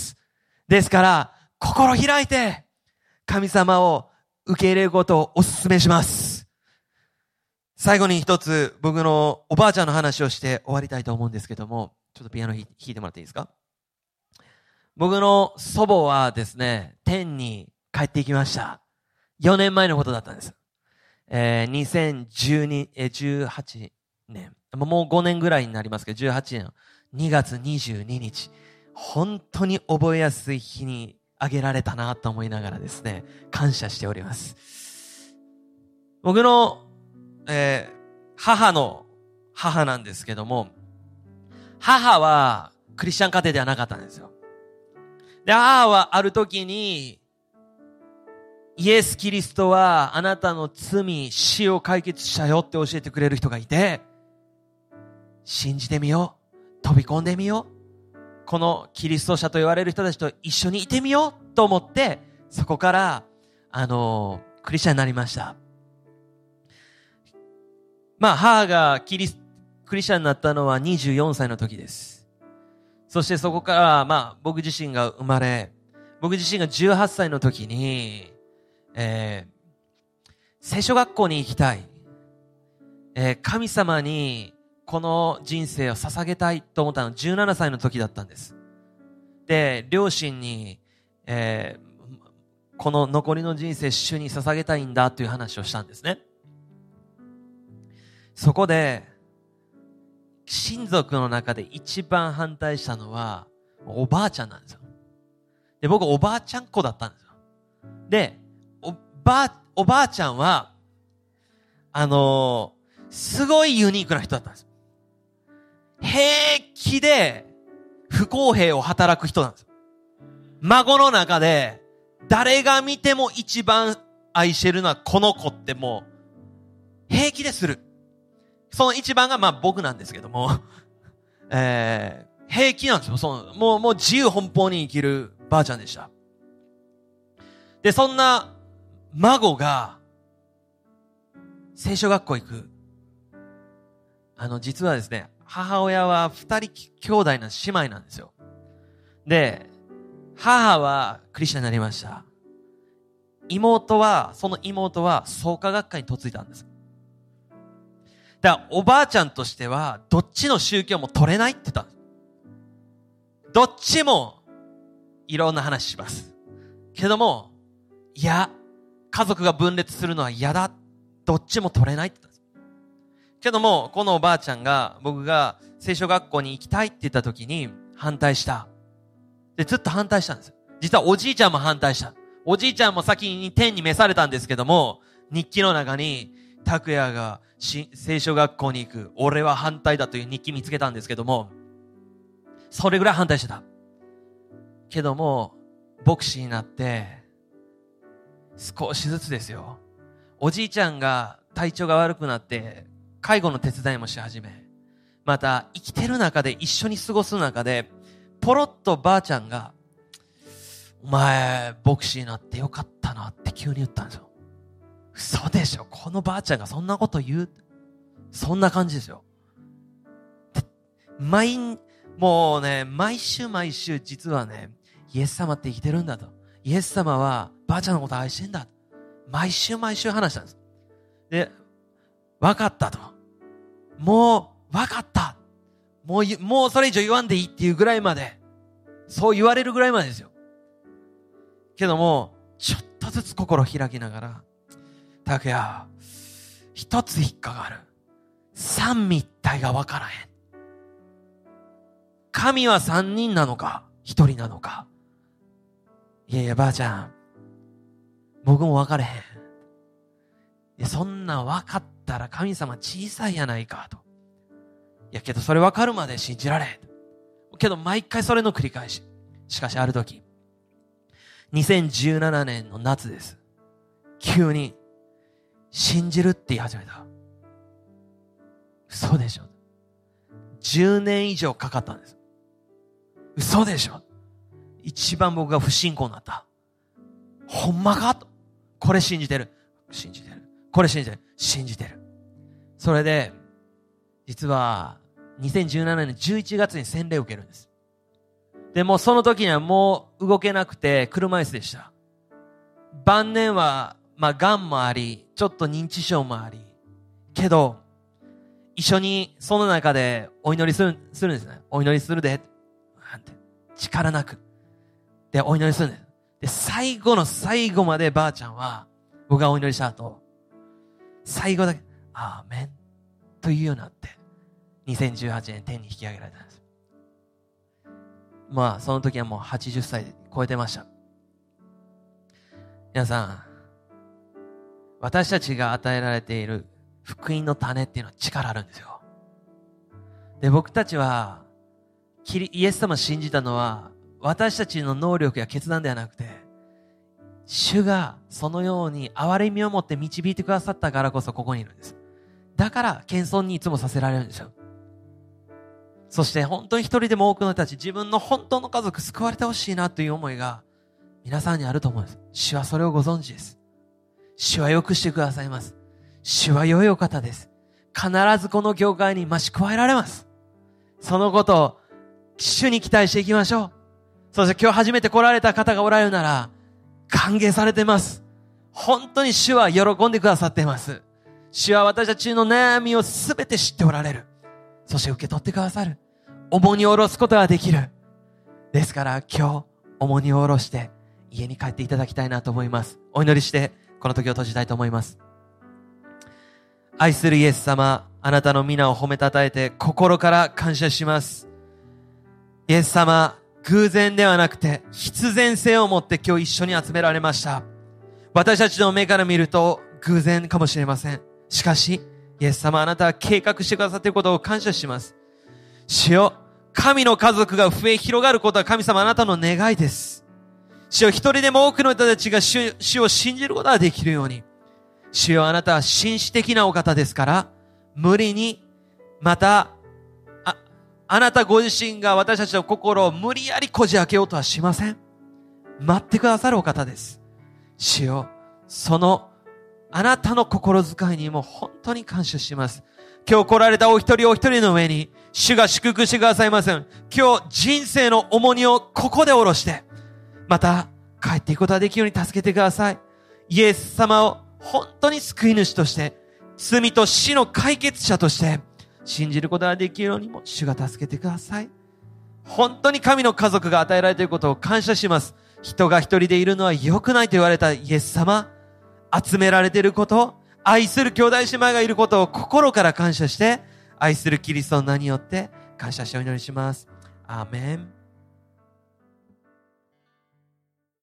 [0.70, 2.64] ですから、心開いて、
[3.26, 4.08] 神様を
[4.46, 6.46] 受け入れることをお勧めします。
[7.74, 13.48] 最後に一つ、僕のおばあちゃんの話をして終わりたいと思うんですけども、ちょっとピアノ弾いてもらっていいですか？
[14.96, 18.80] 僕の祖母はですね、天に帰っていきました。
[19.42, 20.54] 4年前のことだったんです。
[21.26, 23.90] えー、2012、えー、18
[24.28, 24.54] 年。
[24.76, 26.72] もう5年ぐらいになりますけど、18年
[27.16, 28.52] 2月22日。
[29.02, 34.56] 本当に覚えやすい日にあげられたなと思いながらですね、感謝しております。
[36.22, 36.84] 僕の、
[37.48, 37.94] えー、
[38.36, 39.06] 母の
[39.54, 40.68] 母なんですけども、
[41.78, 44.30] 母はクリスチャン家庭ではなかったんですよ。
[45.46, 47.22] で、母はある時に、
[48.76, 54.02] イエス・キリストはあなたの罪、死を解決したよって教えてくれる人がいて、
[55.44, 56.82] 信じてみよう。
[56.82, 57.79] 飛び込んでみよう。
[58.50, 62.18] このキリスト者と言われる人たちと一緒にいてみようと思って、
[62.50, 63.22] そこから、
[63.70, 65.54] あの、クリスチャンになりました。
[68.18, 69.38] まあ、母がキリス、
[69.86, 72.26] クリスチャンになったのは24歳の時です。
[73.06, 75.70] そしてそこから、まあ、僕自身が生まれ、
[76.20, 78.32] 僕自身が18歳の時に、
[78.96, 81.88] えー、聖書学校に行きたい。
[83.14, 84.54] えー、神様に
[84.90, 88.56] この人生を捧げたいと思ったの17歳の時だったんです。
[89.46, 90.80] で、両親に、
[91.26, 96.18] えー、この残りの人生主に捧げたいんだという話をしたんですね。
[98.34, 99.04] そこで、
[100.44, 103.46] 親族の中で一番反対したのは、
[103.86, 104.80] おばあちゃんなんですよ。
[105.80, 107.28] で、僕おばあちゃん子だったんですよ。
[108.08, 108.40] で、
[108.82, 110.72] おば、おばあちゃんは、
[111.92, 114.69] あのー、すごいユニークな人だったんです。
[116.00, 117.46] 平気で
[118.10, 119.66] 不公平を働く人なんです。
[120.60, 121.80] 孫の中で、
[122.28, 123.96] 誰が見ても一番
[124.32, 126.04] 愛してるのはこの子っても
[127.08, 127.80] う、平気でする。
[128.70, 130.50] その一番がまあ僕なんですけども、
[131.50, 133.16] えー、平気なんですよ。
[133.16, 136.10] その、もう、もう自由奔放に生きるばあちゃんでした。
[137.82, 138.54] で、そんな
[139.14, 139.98] 孫が、
[141.74, 142.70] 聖書学校行く。
[144.36, 146.70] あの、実はですね、母親は二人
[147.00, 148.32] 兄弟の姉妹なんですよ。
[149.26, 149.66] で、
[150.36, 152.24] 母はクリスチャンになりました。
[153.48, 156.64] 妹は、その妹は創価学科に嫁いだんです。
[158.40, 161.96] だから、おばあちゃんとしては、どっちの宗教も取れないって言ったんです。
[163.52, 164.44] どっちも、
[165.26, 166.32] いろんな話します。
[166.94, 167.50] けども、
[168.14, 168.50] いや、
[169.10, 170.70] 家族が分裂するのは嫌だ。
[171.24, 172.29] どっちも取れないって言った。
[173.40, 178.68] けども、このおばあちゃんが、僕が聖書学校に行きたいって言った時に反対した。
[179.56, 180.54] で、ずっと反対したんです。
[180.80, 182.14] 実はおじいちゃんも反対した。
[182.44, 186.34] おじいちゃんも先に天に召されたんですけども、日記の中に、
[186.64, 189.12] 拓也が聖書学校に行く。
[189.16, 191.50] 俺は反対だという日記見つけたんですけども、
[192.70, 193.62] それぐらい反対してた。
[194.88, 195.54] けども、
[196.04, 197.24] 牧師になって、
[198.56, 199.78] 少しずつですよ。
[200.38, 202.86] おじいちゃんが体調が悪くなって、
[203.20, 204.64] 介護の手伝いもし始め、
[205.24, 207.90] また生きてる中で一緒に過ごす中で、
[208.40, 209.72] ポロッとばあちゃんが、
[211.02, 214.30] お前、牧師になってよかったなって急に言ったんですよ。
[215.14, 217.48] 嘘でしょこのばあちゃんがそんなこと言う
[218.30, 219.22] そんな感じですよ。
[221.18, 221.58] 毎、
[222.16, 224.70] もうね、毎週毎週実はね、
[225.12, 226.26] イエス様って生きてるんだと。
[226.62, 228.66] イエス様はばあちゃんのこと愛してんだ。
[229.30, 230.58] 毎週毎週話したんです。
[231.28, 231.52] で、
[232.40, 232.98] 分かったと。
[233.98, 235.36] もう、分かった。
[236.04, 238.38] もう、もうそれ以上言わんでいいっていうぐらいまで、
[239.06, 240.30] そう言われるぐらいまでですよ。
[241.76, 244.42] けども、ちょっとずつ心開きながら、
[245.24, 245.86] 拓也、
[246.74, 247.76] 一つ引っかかる。
[248.54, 250.30] 三位一体が分からへん。
[252.32, 254.86] 神は三人なのか、一人なのか。
[256.26, 257.12] いやいや、ばあちゃん、
[258.44, 259.10] 僕も分かれへん。
[259.10, 263.98] いや、そんな分かったら神様小さいやないかと。
[265.12, 266.80] いやけどそれ分かるまで信じられ。
[267.58, 269.04] けど毎回それの繰り返し。
[269.46, 270.22] しかしある時、
[271.52, 273.36] 2017年の夏です。
[274.20, 274.76] 急に、
[275.72, 277.04] 信じるって言い始めた。
[278.88, 279.42] 嘘でしょ
[280.60, 282.16] ?10 年以上かかったんです。
[283.36, 284.02] 嘘でしょ
[284.82, 286.44] 一番僕が不信仰になった。
[287.48, 288.28] ほんまかと。
[288.78, 289.52] これ信じてる。
[289.90, 290.42] 信じてる。
[290.70, 291.22] これ信じてる。
[291.36, 291.99] 信じてる。
[292.80, 293.30] それで、
[294.26, 294.96] 実は、
[295.42, 297.68] 2017年11月に洗礼を受けるんです。
[298.72, 301.92] で、もその時にはもう動けなくて車椅子でした。
[303.04, 306.58] 晩年は、まあ、癌もあり、ちょっと認知症もあり、
[307.34, 307.76] けど、
[308.76, 311.60] 一緒にその中でお祈りする、するんですね。
[311.68, 312.40] お祈りするで。
[313.12, 313.32] なんて。
[313.76, 314.38] 力なく。
[315.32, 316.06] で、お祈りするんです。
[316.40, 318.86] で、最後の最後までばあちゃんは、
[319.28, 320.22] 僕がお祈りした後、
[321.26, 322.70] 最後だけ、アーメン
[323.40, 324.18] というようになって、
[324.86, 326.62] 2018年天に引き上げられたんです。
[328.50, 330.86] まあ、その時はもう80歳超えてました。
[332.92, 333.42] 皆さん、
[335.00, 336.66] 私たちが与えられている
[337.02, 339.00] 福音の種っていうのは力あるんですよ。
[340.40, 341.42] で、僕たちは、
[342.34, 343.90] イエス様を信じたのは、
[344.20, 346.24] 私たちの能力や決断ではなくて、
[347.46, 351.96] 主がそのように憐れみを持って導いてくださったからこそここにいるんです。
[352.56, 354.52] だから、謙遜にいつもさせられるんですよ。
[356.08, 360.62] そして本当に一人でも多くの人たち、自分の本当の家族救われてほしいなという思いが
[361.24, 362.18] 皆さんにあると思うんです。
[362.32, 363.58] 主はそれをご存知です。
[364.36, 365.76] 主は良くしてくださいます。
[366.22, 367.50] 主は良いお方です。
[367.94, 370.26] 必ずこの教会に増し加えられます。
[371.00, 371.80] そのことを
[372.36, 373.70] 主に期待していきましょう。
[374.32, 376.50] そして今日初めて来られた方がおられるなら、
[377.08, 378.24] 歓迎されてます。
[378.72, 381.02] 本当に主は喜んでくださっています。
[381.52, 384.26] 主は私たちの悩みをすべて知っておられる。
[384.86, 385.98] そして受け取ってくださる。
[386.50, 387.90] 重荷を下ろすことができる。
[388.72, 389.64] ですから今日、
[389.98, 390.90] 重荷を下ろして
[391.30, 392.98] 家に帰っていただきたいなと思います。
[393.12, 395.18] お祈りして、この時を閉じたいと思います。
[396.98, 401.48] 愛するイエス様、あなたの皆を褒めたたえて心から感謝します。
[402.68, 407.62] イエス様、偶然ではなくて必然性を持って今日一緒に集められました。
[408.34, 411.29] 私たちの目から見ると偶然かもしれません。
[411.50, 412.00] しかし、
[412.40, 415.14] イエス様あなたは計画してくださっていることを感謝します。
[415.86, 416.32] 主よ、
[416.72, 420.24] 神の家族が増え広がることは神様あなたの願いです。
[420.88, 424.42] 主よ、一人でも多くの人たちが主主を信じることができるように。
[425.12, 427.48] 主よ、あなたは紳士的なお方ですから、
[427.96, 428.64] 無理に、
[429.20, 429.72] また、
[430.44, 430.56] あ、
[431.08, 434.96] あなたご自身が私たちの心を無理やりこじ開けようとはしません。
[435.80, 437.20] 待ってくださるお方です。
[437.76, 438.28] 主よ、
[438.68, 439.29] その、
[439.92, 442.84] あなたの心遣いにも本当に感謝します。
[443.28, 446.86] 今日来られたお一人お一人の上に、主が祝福してくださいません。
[447.14, 449.84] 今日人生の重荷をここで下ろして、
[450.48, 450.88] また
[451.20, 452.98] 帰っていくことができるように助けてください。
[453.48, 456.16] イエス様を本当に救い主として、
[456.56, 458.60] 罪と死の解決者として、
[459.04, 461.70] 信じることができるようにも主が助けてください。
[462.44, 465.34] 本当に神の家族が与えられていることを感謝します。
[465.62, 468.48] 人が一人でいるのは良くないと言われたイエス様、
[469.12, 473.60] 集められていること、愛する兄弟姉妹がいることを心から感謝して、
[473.98, 476.88] 愛するキリストの名によって感謝してお祈りします。
[477.26, 477.99] アーメン。